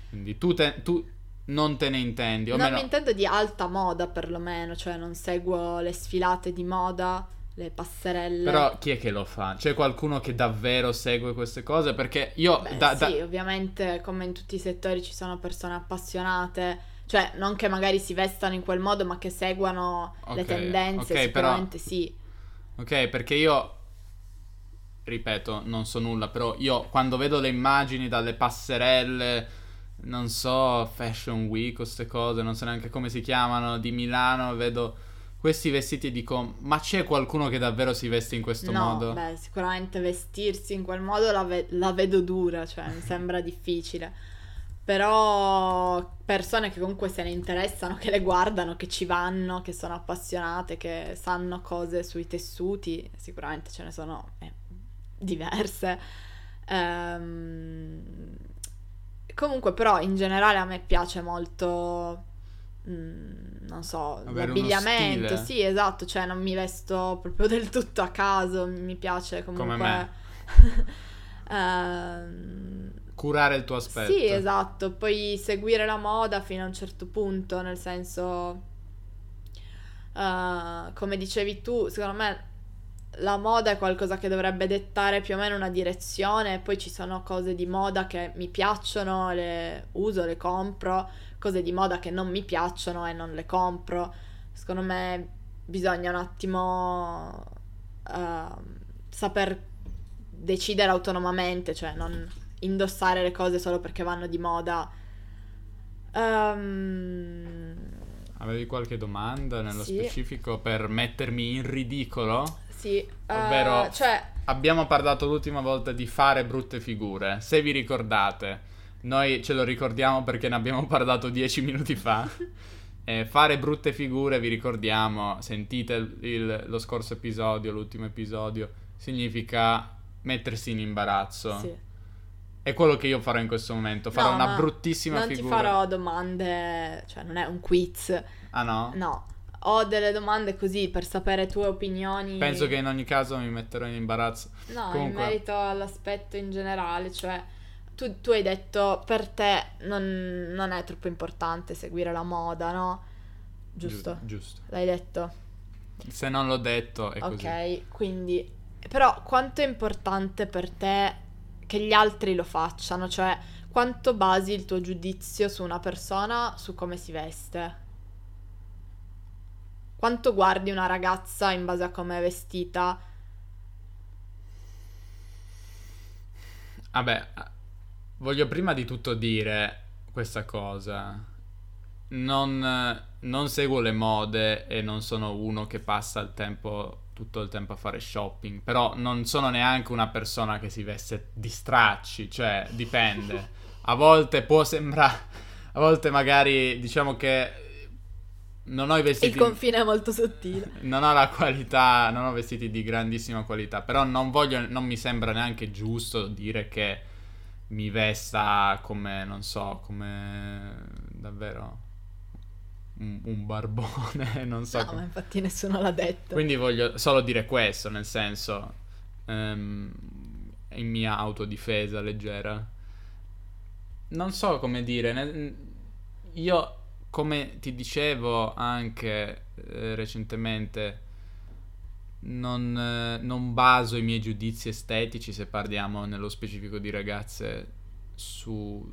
Quindi 0.09 0.39
tu, 0.39 0.55
te, 0.55 0.83
tu, 0.83 1.09
non 1.47 1.77
te 1.77 1.89
ne 1.89 1.99
intendi. 1.99 2.51
O 2.51 2.57
non 2.57 2.65
meno... 2.65 2.79
mi 2.79 2.83
intendo 2.83 3.13
di 3.13 3.25
alta 3.25 3.69
moda 3.69 4.09
perlomeno, 4.09 4.75
cioè 4.75 4.97
non 4.97 5.15
seguo 5.15 5.79
le 5.79 5.93
sfilate 5.93 6.53
di 6.53 6.65
moda 6.65 7.29
le 7.59 7.71
passerelle. 7.71 8.45
Però 8.45 8.77
chi 8.79 8.91
è 8.91 8.99
che 8.99 9.11
lo 9.11 9.25
fa? 9.25 9.55
C'è 9.57 9.73
qualcuno 9.73 10.21
che 10.21 10.35
davvero 10.35 10.93
segue 10.93 11.33
queste 11.33 11.63
cose? 11.63 11.95
Perché 11.95 12.33
io... 12.37 12.61
Beh, 12.61 12.77
da, 12.77 12.97
sì, 12.97 13.21
ovviamente 13.21 14.01
come 14.03 14.27
in 14.27 14.35
tutti 14.35 14.57
i 14.57 14.59
settori 14.59 15.03
ci 15.03 15.15
sono 15.15 15.39
persone 15.39 15.75
appassionate, 15.75 16.79
cioè 17.07 17.33
non 17.37 17.57
che 17.57 17.69
magari 17.69 17.99
si 17.99 18.13
vestano 18.13 18.55
in 18.55 18.63
quel 18.63 18.79
modo 18.79 19.07
ma 19.07 19.17
che 19.17 19.31
seguano 19.31 20.17
okay, 20.21 20.37
le 20.37 20.45
tendenze, 20.45 21.13
okay, 21.13 21.27
sicuramente 21.27 21.79
però... 21.79 21.89
sì. 21.89 22.15
Ok, 22.77 23.09
perché 23.09 23.35
io... 23.35 23.71
Ripeto, 25.05 25.63
non 25.65 25.87
so 25.87 26.01
nulla, 26.01 26.29
però 26.29 26.57
io 26.59 26.83
quando 26.91 27.17
vedo 27.17 27.39
le 27.39 27.49
immagini 27.49 28.09
dalle 28.09 28.35
passerelle, 28.35 29.49
non 29.99 30.29
so, 30.29 30.85
Fashion 30.85 31.47
Week, 31.47 31.77
queste 31.77 32.07
cose, 32.07 32.43
non 32.43 32.57
so 32.57 32.65
neanche 32.65 32.91
come 32.91 33.09
si 33.09 33.21
chiamano, 33.21 33.79
di 33.79 33.93
Milano, 33.93 34.55
vedo 34.57 34.97
questi 35.39 35.71
vestiti 35.71 36.11
dico, 36.11 36.55
ma 36.61 36.81
c'è 36.81 37.05
qualcuno 37.05 37.49
che 37.49 37.59
davvero 37.59 37.93
si 37.93 38.09
veste 38.09 38.37
in 38.37 38.43
questo 38.43 38.71
no, 38.71 38.85
modo? 38.85 39.13
Beh, 39.13 39.37
sicuramente 39.37 40.01
vestirsi 40.01 40.75
in 40.75 40.83
quel 40.83 41.01
modo 41.01 41.31
la, 41.31 41.45
ve- 41.45 41.67
la 41.71 41.93
vedo 41.93 42.21
dura, 42.21 42.67
cioè 42.67 42.89
mi 42.89 43.01
sembra 43.01 43.41
difficile. 43.41 44.13
Però 44.85 46.17
persone 46.25 46.71
che 46.71 46.79
comunque 46.79 47.09
se 47.09 47.23
ne 47.23 47.31
interessano, 47.31 47.97
che 47.97 48.11
le 48.11 48.21
guardano, 48.21 48.77
che 48.77 48.89
ci 48.89 49.05
vanno, 49.05 49.61
che 49.61 49.73
sono 49.73 49.95
appassionate, 49.95 50.77
che 50.77 51.19
sanno 51.21 51.61
cose 51.61 52.03
sui 52.03 52.27
tessuti, 52.27 53.09
sicuramente 53.17 53.71
ce 53.71 53.83
ne 53.83 53.91
sono 53.91 54.31
eh, 54.39 54.53
diverse. 55.19 55.99
Ehm... 56.69 58.37
Comunque 59.35 59.75
però 59.75 60.01
in 60.01 60.17
generale 60.17 60.57
a 60.57 60.65
me 60.65 60.81
piace 60.81 61.21
molto 61.21 62.25
mm, 62.89 63.67
non 63.69 63.83
so, 63.83 64.23
Avere 64.25 64.47
l'abbigliamento, 64.49 65.37
sì, 65.37 65.63
esatto, 65.63 66.07
cioè 66.07 66.27
non 66.27 66.41
mi 66.41 66.55
vesto 66.55 67.19
proprio 67.23 67.47
del 67.49 67.69
tutto 67.69 68.03
a 68.03 68.09
caso, 68.09 68.67
mi 68.67 68.97
piace 68.97 69.45
comunque... 69.45 69.77
me. 69.77 70.11
Ehm, 71.49 72.91
Curare 73.15 73.55
il 73.57 73.65
tuo 73.65 73.77
aspetto. 73.77 74.13
sì, 74.13 74.27
esatto, 74.27 74.91
poi 74.91 75.41
seguire 75.43 75.87
la 75.87 75.97
moda 75.97 76.41
fino 76.41 76.65
a 76.65 76.67
un 76.67 76.75
certo 76.75 77.07
punto, 77.07 77.63
nel 77.63 77.79
senso, 77.79 78.63
eh, 80.13 80.93
come 80.93 81.17
dicevi 81.17 81.63
tu, 81.63 81.89
secondo 81.89 82.17
me 82.17 82.45
la 83.21 83.39
moda 83.39 83.71
è 83.71 83.79
qualcosa 83.79 84.19
che 84.19 84.29
dovrebbe 84.29 84.67
dettare 84.67 85.21
più 85.21 85.35
o 85.35 85.39
meno 85.39 85.57
una 85.57 85.71
direzione, 85.71 86.59
poi 86.59 86.77
ci 86.77 86.91
sono 86.91 87.23
cose 87.23 87.55
di 87.55 87.65
moda 87.65 88.07
che 88.07 88.33
mi 88.35 88.49
piacciono, 88.49 89.33
le 89.33 89.87
uso, 89.93 90.25
le 90.25 90.37
compro, 90.37 91.09
cose 91.39 91.63
di 91.63 91.73
moda 91.73 91.99
che 91.99 92.11
non 92.11 92.29
mi 92.31 92.43
piacciono 92.45 93.07
e 93.07 93.13
non 93.13 93.33
le 93.33 93.47
compro. 93.47 94.13
Secondo 94.53 94.83
me 94.83 95.29
bisogna 95.65 96.11
un 96.11 96.17
attimo 96.17 97.45
ehm, 98.11 98.65
saper 99.09 99.63
decidere 100.31 100.91
autonomamente, 100.91 101.75
cioè 101.75 101.95
non 101.95 102.29
indossare 102.61 103.23
le 103.23 103.33
cose 103.33 103.59
solo 103.59 103.81
perché 103.81 104.03
vanno 104.03 104.27
di 104.27 104.39
moda. 104.39 104.91
Ehm, 106.13 107.75
Avevi 108.39 108.67
qualche 108.67 108.97
domanda 108.99 109.63
nello 109.63 109.83
Sì. 109.83 109.95
specifico 109.95 110.59
per 110.59 110.89
mettermi 110.89 111.55
in 111.57 111.63
ridicolo? 111.69 112.59
sì, 112.69 113.07
Ovvero- 113.29 113.91
cioè, 113.91 114.35
Abbiamo 114.49 114.87
parlato 114.87 115.27
l'ultima 115.27 115.61
volta 115.61 115.91
di 115.91 116.07
fare 116.07 116.45
brutte 116.45 116.79
figure. 116.81 117.41
Se 117.41 117.61
vi 117.63 117.73
ricordate, 117.73 118.61
noi 119.07 119.43
ce 119.43 119.53
lo 119.55 119.63
ricordiamo 119.65 120.23
perché 120.25 120.49
ne 120.49 120.55
abbiamo 120.57 120.87
parlato 120.87 121.29
dieci 121.29 121.61
minuti 121.63 121.95
fa. 121.97 122.29
Eh, 123.09 123.25
fare 123.25 123.57
brutte 123.57 123.93
figure, 123.93 124.41
vi 124.41 124.49
ricordiamo, 124.49 125.41
sentite 125.41 125.95
il- 125.95 126.17
il- 126.23 126.65
lo 126.67 126.79
scorso 126.81 127.13
episodio, 127.13 127.71
l'ultimo 127.71 128.05
episodio, 128.07 128.69
significa 128.97 129.97
mettersi 130.23 130.73
in 130.73 130.81
imbarazzo. 130.81 131.57
sì. 131.61 131.73
È 132.63 132.75
quello 132.75 132.97
che 132.97 133.07
io 133.07 133.21
farò 133.21 133.39
in 133.39 133.47
questo 133.47 133.75
momento. 133.75 134.11
Farò 134.11 134.31
No, 134.31 134.35
una 134.35 134.47
ma 134.47 134.57
bruttissima 134.57 135.21
non 135.21 135.29
figura. 135.29 135.57
ti 135.57 135.63
farò 135.63 135.87
domande, 135.87 137.05
cioè 137.07 137.23
non 137.23 137.37
è 137.37 137.45
un 137.47 137.61
quiz, 137.61 138.11
Ah 138.51 138.63
no? 138.65 138.91
no. 138.97 139.27
Ho 139.61 139.85
delle 139.85 140.11
domande 140.11 140.57
così 140.57 140.89
per 140.89 141.05
sapere 141.07 141.47
tue 141.47 141.67
opinioni. 141.69 142.39
Penso 142.39 142.67
che 142.67 142.75
in 142.75 142.87
ogni 142.87 143.05
caso 143.05 143.39
mi 143.39 143.49
metterò 143.51 143.87
in 143.87 143.95
imbarazzo. 143.95 144.51
No, 144.75 144.89
Comunque- 144.91 145.23
in 145.23 145.29
merito 145.29 145.57
all'aspetto 145.57 146.37
in 146.37 146.51
generale, 146.51 147.13
cioè 147.13 147.41
tu, 147.97 148.21
tu 148.21 148.31
hai 148.31 148.43
detto 148.43 149.03
per 149.05 149.27
te 149.29 149.71
non, 149.81 150.53
non 150.55 150.71
è 150.71 150.85
troppo 150.85 151.09
importante 151.09 151.75
seguire 151.75 152.13
la 152.13 152.23
moda, 152.23 152.73
no? 152.73 153.03
Giusto? 153.73 154.19
Giu- 154.23 154.39
giusto. 154.39 154.61
L'hai 154.69 154.85
detto? 154.85 155.45
Se 156.09 156.29
non 156.29 156.47
l'ho 156.47 156.59
detto 156.59 157.13
è 157.13 157.21
così. 157.21 157.47
Ok, 157.47 157.89
quindi 157.89 158.53
però 158.89 159.23
quanto 159.23 159.63
è 159.63 159.67
importante 159.67 160.47
per 160.47 160.71
te 160.71 161.15
che 161.67 161.81
gli 161.81 161.93
altri 161.93 162.35
lo 162.35 162.45
facciano? 162.45 163.09
Cioè, 163.09 163.39
quanto 163.71 164.15
basi 164.15 164.53
il 164.53 164.65
tuo 164.65 164.81
giudizio 164.81 165.49
su 165.49 165.65
una 165.65 165.81
persona 165.81 166.55
su 166.57 166.75
come 166.75 166.97
si 166.97 167.13
veste? 167.13 167.85
Quanto 169.97 170.33
guardi 170.33 170.71
una 170.71 170.87
ragazza 170.87 171.51
in 171.51 171.65
base 171.65 171.83
a 171.85 171.91
come 171.91 172.19
è 172.19 172.21
vestita? 172.21 172.99
Vabbè, 176.93 177.29
voglio 178.19 178.49
prima 178.49 178.73
di 178.73 178.85
tutto 178.85 179.15
dire 179.15 179.83
questa 180.13 180.45
cosa. 180.45 181.25
Non, 182.09 183.03
non 183.21 183.49
seguo 183.49 183.81
le 183.81 183.93
mode 183.93 184.67
e 184.69 184.81
non 184.81 185.03
sono 185.03 185.35
uno 185.35 185.67
che 185.67 185.81
passa 185.81 186.21
il 186.21 186.33
tempo, 186.35 187.07
tutto 187.13 187.41
il 187.41 187.49
tempo 187.49 187.73
a 187.73 187.77
fare 187.77 187.99
shopping, 187.99 188.61
però 188.63 188.95
non 188.97 189.25
sono 189.25 189.51
neanche 189.51 189.93
una 189.93 190.09
persona 190.09 190.59
che 190.59 190.71
si 190.71 190.83
veste 190.85 191.31
di 191.33 191.49
stracci, 191.49 192.31
cioè 192.31 192.69
dipende. 192.71 193.65
A 193.89 193.95
volte 193.95 194.43
può 194.43 194.65
sembrare, 194.65 195.19
a 195.73 195.81
volte 195.81 196.11
magari 196.11 196.79
diciamo 196.79 197.17
che 197.17 197.65
non 198.65 198.91
ho 198.91 198.97
i 198.97 199.03
vestiti... 199.03 199.37
Il 199.37 199.43
confine 199.43 199.79
è 199.79 199.85
molto 199.85 200.13
sottile. 200.13 200.71
Non 200.83 201.03
ho 201.03 201.13
la 201.13 201.29
qualità, 201.29 202.11
non 202.11 202.25
ho 202.25 202.33
vestiti 202.33 202.71
di 202.71 202.83
grandissima 202.83 203.45
qualità, 203.45 203.83
però 203.83 204.05
non 204.05 204.31
voglio, 204.31 204.65
non 204.69 204.85
mi 204.85 204.97
sembra 204.97 205.33
neanche 205.33 205.71
giusto 205.71 206.27
dire 206.27 206.69
che 206.69 207.15
mi 207.69 207.91
vesta 207.91 208.79
come, 208.83 209.25
non 209.25 209.43
so, 209.43 209.81
come 209.85 210.85
davvero 211.11 211.79
un, 212.99 213.21
un 213.25 213.47
barbone, 213.47 214.45
non 214.47 214.65
so. 214.65 214.79
No, 214.79 214.85
come- 214.87 215.01
ma 215.01 215.07
infatti 215.07 215.41
nessuno 215.41 215.81
l'ha 215.81 215.91
detto. 215.91 216.35
Quindi 216.35 216.57
voglio 216.57 216.99
solo 216.99 217.21
dire 217.21 217.45
questo, 217.45 217.89
nel 217.91 218.05
senso, 218.05 218.73
ehm, 219.27 219.93
in 220.75 220.89
mia 220.91 221.17
autodifesa 221.17 222.01
leggera. 222.01 222.67
Non 224.09 224.33
so 224.33 224.59
come 224.59 224.83
dire, 224.85 225.13
nel- 225.13 225.55
io 226.35 226.75
come 227.11 227.59
ti 227.61 227.75
dicevo 227.75 228.55
anche 228.55 229.43
eh, 229.57 229.95
recentemente, 229.95 231.01
non, 232.27 232.77
eh, 232.79 233.19
non 233.23 233.55
baso 233.55 233.97
i 233.97 234.03
miei 234.03 234.21
giudizi 234.21 234.69
estetici, 234.69 235.33
se 235.33 235.47
parliamo 235.47 236.05
nello 236.05 236.29
specifico 236.29 236.79
di 236.79 236.91
ragazze, 236.91 237.73
su, 238.15 238.87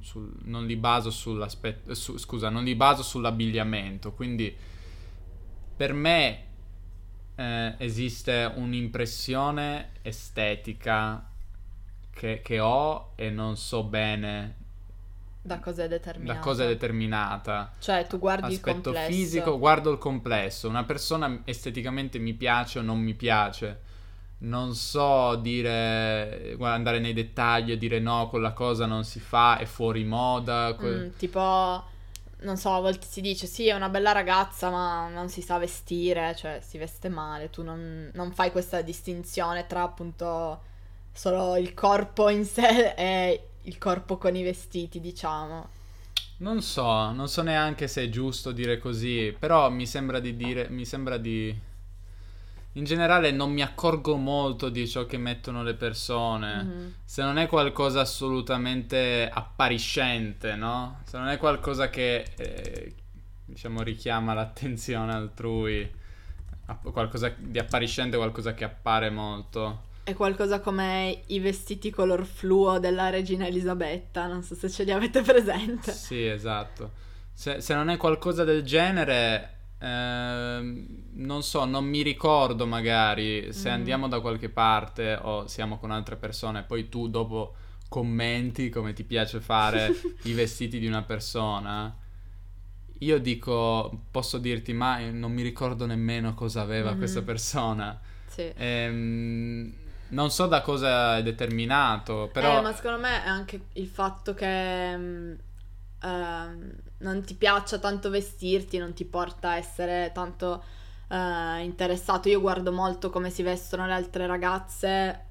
sul- 0.00 0.34
non 0.44 0.66
li 0.66 0.76
baso 0.76 1.10
sull'aspetto, 1.10 1.94
su- 1.94 2.16
scusa, 2.18 2.48
non 2.48 2.64
li 2.64 2.74
baso 2.74 3.02
sull'abbigliamento, 3.02 4.12
quindi 4.12 4.54
per 5.76 5.92
me 5.92 6.44
eh, 7.36 7.74
esiste 7.78 8.52
un'impressione 8.54 9.92
estetica 10.02 11.30
che, 12.10 12.40
che 12.42 12.60
ho 12.60 13.12
e 13.16 13.30
non 13.30 13.56
so 13.56 13.84
bene 13.84 14.56
Da 15.42 15.58
cosa 15.58 15.84
è 15.84 15.88
determinato? 15.88 16.38
da 16.38 16.44
cosa 16.44 16.64
è 16.64 16.66
determinata. 16.66 17.72
Cioè, 17.78 18.06
tu 18.06 18.18
guardi 18.18 18.48
il 18.48 18.54
Aspetto 18.56 18.80
complesso. 18.92 19.10
fisico, 19.10 19.58
guardo 19.58 19.90
il 19.90 19.98
complesso. 19.98 20.68
Una 20.68 20.84
persona 20.84 21.40
esteticamente 21.44 22.18
mi 22.18 22.34
piace 22.34 22.78
o 22.78 22.82
non 22.82 22.98
mi 23.00 23.14
piace. 23.14 23.80
Non 24.38 24.74
so 24.74 25.36
dire, 25.36 26.56
andare 26.60 26.98
nei 26.98 27.12
dettagli 27.12 27.72
e 27.72 27.76
dire 27.78 27.98
no, 28.00 28.28
quella 28.28 28.52
cosa 28.52 28.86
non 28.86 29.04
si 29.04 29.20
fa, 29.20 29.58
è 29.58 29.64
fuori 29.66 30.04
moda. 30.04 30.74
que- 30.78 31.06
Mm, 31.06 31.08
tipo, 31.18 31.84
non 32.42 32.56
so, 32.56 32.72
a 32.74 32.80
volte 32.80 33.06
si 33.06 33.20
dice 33.20 33.46
sì, 33.46 33.66
è 33.68 33.74
una 33.74 33.88
bella 33.90 34.12
ragazza, 34.12 34.70
ma 34.70 35.08
non 35.08 35.28
si 35.28 35.42
sa 35.42 35.58
vestire, 35.58 36.34
cioè 36.36 36.60
si 36.62 36.78
veste 36.78 37.08
male. 37.08 37.50
Tu 37.50 37.62
non, 37.62 38.10
non 38.14 38.32
fai 38.32 38.50
questa 38.50 38.80
distinzione 38.82 39.66
tra 39.66 39.82
appunto 39.82 40.62
solo 41.12 41.56
il 41.56 41.74
corpo 41.74 42.28
in 42.30 42.44
sé 42.46 42.94
e 42.96 43.44
il 43.62 43.78
corpo 43.78 44.16
con 44.16 44.34
i 44.36 44.42
vestiti, 44.42 45.00
diciamo. 45.00 45.68
Non 46.38 46.62
so, 46.62 47.12
non 47.12 47.28
so 47.28 47.42
neanche 47.42 47.86
se 47.86 48.04
è 48.04 48.08
giusto 48.08 48.52
dire 48.52 48.78
così, 48.78 49.34
però 49.38 49.68
mi 49.70 49.86
sembra 49.86 50.20
di 50.20 50.36
dire, 50.36 50.68
mi 50.70 50.86
sembra 50.86 51.18
di... 51.18 51.68
In 52.74 52.84
generale 52.84 53.32
non 53.32 53.52
mi 53.52 53.62
accorgo 53.62 54.16
molto 54.16 54.68
di 54.68 54.88
ciò 54.88 55.04
che 55.04 55.18
mettono 55.18 55.62
le 55.62 55.74
persone. 55.74 56.62
Mhm. 56.62 56.94
Se 57.04 57.22
non 57.22 57.36
è 57.36 57.46
qualcosa 57.46 58.00
assolutamente 58.00 59.28
appariscente, 59.30 60.54
no? 60.54 61.00
Se 61.04 61.18
non 61.18 61.28
è 61.28 61.36
qualcosa 61.36 61.90
che, 61.90 62.32
eh, 62.36 62.94
diciamo, 63.44 63.82
richiama 63.82 64.32
l'attenzione 64.32 65.12
altrui, 65.12 65.90
qualcosa 66.92 67.34
di 67.36 67.58
appariscente, 67.58 68.16
qualcosa 68.16 68.54
che 68.54 68.64
appare 68.64 69.10
molto. 69.10 69.88
È 70.10 70.14
qualcosa 70.14 70.58
come 70.58 71.22
i 71.26 71.38
vestiti 71.38 71.88
color 71.90 72.26
fluo 72.26 72.80
della 72.80 73.10
regina 73.10 73.46
Elisabetta, 73.46 74.26
non 74.26 74.42
so 74.42 74.56
se 74.56 74.68
ce 74.68 74.82
li 74.82 74.90
avete 74.90 75.22
presente. 75.22 75.92
Sì, 75.92 76.26
esatto. 76.26 76.90
Se, 77.32 77.60
se 77.60 77.74
non 77.74 77.90
è 77.90 77.96
qualcosa 77.96 78.42
del 78.42 78.64
genere, 78.64 79.58
ehm, 79.78 80.86
non 81.12 81.44
so, 81.44 81.64
non 81.64 81.84
mi 81.84 82.02
ricordo 82.02 82.66
magari 82.66 83.52
se 83.52 83.68
Mhm. 83.68 83.74
andiamo 83.76 84.08
da 84.08 84.18
qualche 84.18 84.48
parte 84.48 85.16
o 85.22 85.46
siamo 85.46 85.78
con 85.78 85.92
altre 85.92 86.16
persone, 86.16 86.64
poi 86.64 86.88
tu 86.88 87.06
dopo 87.08 87.54
commenti 87.88 88.68
come 88.68 88.92
ti 88.92 89.04
piace 89.04 89.40
fare 89.40 89.94
i 90.24 90.32
vestiti 90.32 90.80
di 90.80 90.88
una 90.88 91.02
persona. 91.02 91.96
Io 92.98 93.18
dico, 93.20 94.06
posso 94.10 94.38
dirti, 94.38 94.72
ma 94.72 94.98
non 95.10 95.30
mi 95.30 95.42
ricordo 95.42 95.86
nemmeno 95.86 96.34
cosa 96.34 96.62
aveva 96.62 96.90
Mhm. 96.90 96.98
questa 96.98 97.22
persona. 97.22 98.00
Sì. 98.26 98.50
Ehm, 98.56 99.72
non 100.10 100.30
so 100.30 100.46
da 100.46 100.60
cosa 100.60 101.16
è 101.18 101.22
determinato, 101.22 102.28
però... 102.32 102.58
Eh, 102.58 102.60
ma 102.60 102.74
secondo 102.74 102.98
me 102.98 103.24
è 103.24 103.28
anche 103.28 103.60
il 103.74 103.86
fatto 103.86 104.34
che 104.34 104.96
mm, 104.96 105.32
ehm, 106.02 106.72
non 106.98 107.22
ti 107.24 107.34
piaccia 107.34 107.78
tanto 107.78 108.10
vestirti, 108.10 108.78
non 108.78 108.92
ti 108.92 109.04
porta 109.04 109.50
a 109.50 109.56
essere 109.56 110.10
tanto 110.14 110.62
eh, 111.08 111.62
interessato. 111.62 112.28
Io 112.28 112.40
guardo 112.40 112.72
molto 112.72 113.10
come 113.10 113.30
si 113.30 113.42
vestono 113.42 113.86
le 113.86 113.92
altre 113.92 114.26
ragazze 114.26 115.24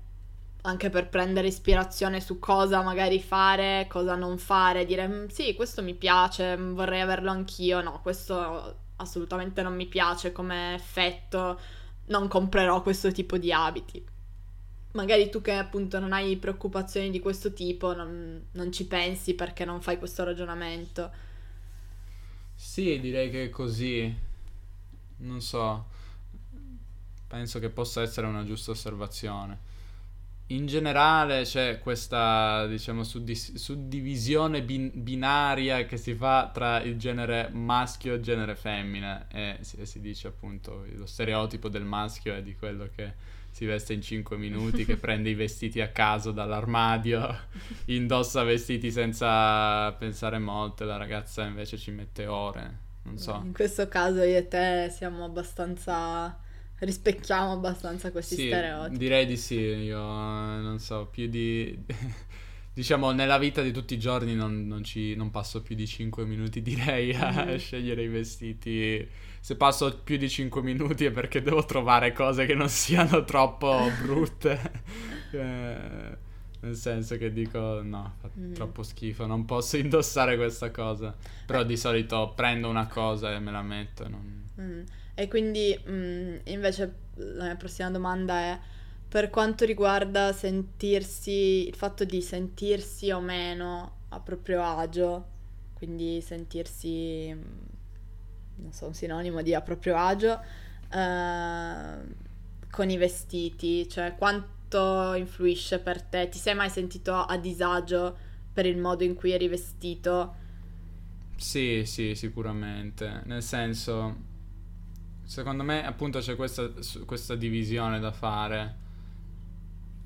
anche 0.61 0.89
per 0.89 1.07
prendere 1.07 1.47
ispirazione 1.47 2.19
su 2.19 2.37
cosa 2.39 2.81
magari 2.81 3.21
fare, 3.21 3.85
cosa 3.89 4.15
non 4.15 4.37
fare, 4.37 4.85
dire 4.85 5.07
"Mm, 5.07 5.27
sì, 5.27 5.55
questo 5.55 5.81
mi 5.81 5.93
piace, 5.93 6.57
mm, 6.57 6.73
vorrei 6.73 7.01
averlo 7.01 7.31
anch'io, 7.31 7.81
no, 7.81 7.99
questo 8.01 8.75
assolutamente 8.97 9.61
non 9.61 9.75
mi 9.75 9.85
piace 9.87 10.31
come 10.33 10.73
effetto, 10.75 11.59
non 12.07 12.27
comprerò 12.27 12.81
questo 12.81 13.11
tipo 13.11 13.37
di 13.37 13.53
abiti. 13.53 14.03
Magari 14.91 15.29
tu 15.29 15.41
che 15.41 15.53
appunto 15.53 15.99
non 15.99 16.13
hai 16.13 16.35
preoccupazioni 16.37 17.11
di 17.11 17.19
questo 17.19 17.53
tipo, 17.53 17.93
non, 17.93 18.47
non 18.53 18.71
ci 18.71 18.87
pensi 18.87 19.35
perché 19.35 19.63
non 19.65 19.81
fai 19.81 19.97
questo 19.97 20.23
ragionamento. 20.23 21.11
Sì, 22.55 22.99
direi 22.99 23.29
che 23.29 23.45
è 23.45 23.49
così. 23.49 24.13
Non 25.17 25.41
so. 25.41 25.85
Penso 27.27 27.59
che 27.59 27.69
possa 27.69 28.01
essere 28.01 28.27
una 28.27 28.43
giusta 28.43 28.71
osservazione. 28.71 29.67
In 30.47 30.65
generale 30.65 31.43
c'è 31.43 31.79
questa, 31.79 32.65
diciamo, 32.65 33.03
suddis- 33.03 33.53
suddivisione 33.53 34.63
bin- 34.63 34.91
binaria 34.95 35.85
che 35.85 35.95
si 35.97 36.15
fa 36.15 36.49
tra 36.51 36.81
il 36.81 36.97
genere 36.97 37.49
maschio 37.53 38.13
e 38.13 38.15
il 38.15 38.23
genere 38.23 38.55
femmina 38.55 39.27
e 39.27 39.59
si, 39.61 39.85
si 39.85 40.01
dice 40.01 40.27
appunto 40.27 40.85
lo 40.95 41.05
stereotipo 41.05 41.69
del 41.69 41.83
maschio 41.83 42.33
è 42.33 42.41
di 42.41 42.55
quello 42.55 42.89
che 42.95 43.13
si 43.51 43.65
veste 43.65 43.93
in 43.93 44.01
5 44.01 44.37
minuti, 44.37 44.85
che 44.85 44.97
prende 44.97 45.29
i 45.29 45.35
vestiti 45.35 45.81
a 45.81 45.89
caso 45.89 46.31
dall'armadio, 46.31 47.37
indossa 47.85 48.43
vestiti 48.43 48.91
senza 48.91 49.91
pensare 49.93 50.39
molto, 50.39 50.85
la 50.85 50.97
ragazza 50.97 51.45
invece 51.45 51.77
ci 51.77 51.91
mette 51.91 52.25
ore, 52.27 52.77
non 53.03 53.17
so. 53.17 53.45
In 53.45 53.53
questo 53.53 53.87
caso 53.87 54.21
io 54.23 54.37
e 54.37 54.47
te 54.47 54.89
siamo 54.95 55.23
abbastanza 55.23 56.37
rispecchiamo 56.79 57.51
abbastanza 57.53 58.11
questi 58.11 58.35
Sì, 58.35 58.47
stereotipi. 58.47 58.97
direi 58.97 59.25
di 59.25 59.37
sì, 59.37 59.55
io 59.59 59.97
non 59.99 60.79
so, 60.79 61.07
più 61.07 61.27
di... 61.27 61.77
diciamo, 62.79 63.11
nella 63.11 63.37
vita 63.37 63.61
di 63.61 63.73
tutti 63.73 63.93
i 63.93 63.99
giorni 63.99 64.35
non, 64.35 64.65
non 64.65 64.85
ci, 64.85 65.13
non 65.13 65.31
passo 65.31 65.61
più 65.61 65.75
di 65.75 65.85
5 65.85 66.23
minuti, 66.23 66.61
direi, 66.61 67.13
a 67.13 67.43
Mhm. 67.43 67.57
scegliere 67.57 68.03
i 68.03 68.07
vestiti. 68.07 69.05
Se 69.41 69.57
passo 69.57 69.99
più 70.01 70.15
di 70.15 70.29
5 70.29 70.61
minuti 70.61 71.03
è 71.03 71.11
perché 71.11 71.41
devo 71.41 71.65
trovare 71.65 72.13
cose 72.13 72.45
che 72.45 72.55
non 72.55 72.69
siano 72.69 73.23
troppo 73.25 73.89
brutte. 74.01 74.71
Eh, 75.31 76.17
nel 76.61 76.75
senso 76.75 77.15
che 77.17 77.31
dico, 77.31 77.81
no, 77.83 78.15
fa 78.19 78.29
Mhm. 78.33 78.53
troppo 78.53 78.81
schifo, 78.81 79.25
non 79.27 79.45
posso 79.45 79.77
indossare 79.77 80.37
questa 80.37 80.71
cosa. 80.71 81.15
Però 81.45 81.63
di 81.63 81.77
solito 81.77 82.31
prendo 82.35 82.67
una 82.69 82.87
cosa 82.87 83.33
e 83.35 83.39
me 83.39 83.51
la 83.51 83.61
metto 83.61 84.05
e 84.05 84.07
non... 84.09 84.43
Mm. 84.59 84.81
E 85.15 85.27
quindi 85.27 85.77
mm, 85.87 86.35
invece 86.45 86.93
la 87.15 87.43
mia 87.43 87.55
prossima 87.57 87.91
domanda 87.91 88.33
è 88.39 88.59
per 89.09 89.31
quanto 89.31 89.65
riguarda 89.65 90.31
sentirsi, 90.33 91.67
il 91.67 91.73
fatto 91.73 92.05
di 92.05 92.21
sentirsi 92.21 93.09
o 93.09 93.19
meno 93.19 93.97
a 94.09 94.19
proprio 94.19 94.63
agio, 94.63 95.25
quindi 95.73 96.21
sentirsi, 96.21 97.33
mm, 97.33 97.41
non 98.57 98.71
so, 98.71 98.85
un 98.85 98.93
sinonimo 98.93 99.41
di 99.41 99.55
a 99.55 99.61
proprio 99.61 99.95
agio, 99.97 100.39
eh, 100.91 101.97
con 102.69 102.89
i 102.89 102.97
vestiti, 102.97 103.89
cioè 103.89 104.15
quanto 104.15 105.15
influisce 105.15 105.79
per 105.79 106.03
te? 106.03 106.29
Ti 106.29 106.37
sei 106.37 106.53
mai 106.53 106.69
sentito 106.69 107.15
a 107.15 107.35
disagio 107.37 108.15
per 108.53 108.67
il 108.67 108.77
modo 108.77 109.03
in 109.03 109.15
cui 109.15 109.31
eri 109.31 109.47
vestito? 109.47 110.35
Sì, 111.35 111.83
sì, 111.85 112.13
sicuramente. 112.13 113.21
Nel 113.25 113.41
senso, 113.41 114.15
secondo 115.23 115.63
me 115.63 115.83
appunto 115.83 116.19
c'è 116.19 116.35
questa, 116.35 116.69
questa 117.05 117.35
divisione 117.35 117.99
da 117.99 118.11
fare. 118.11 118.87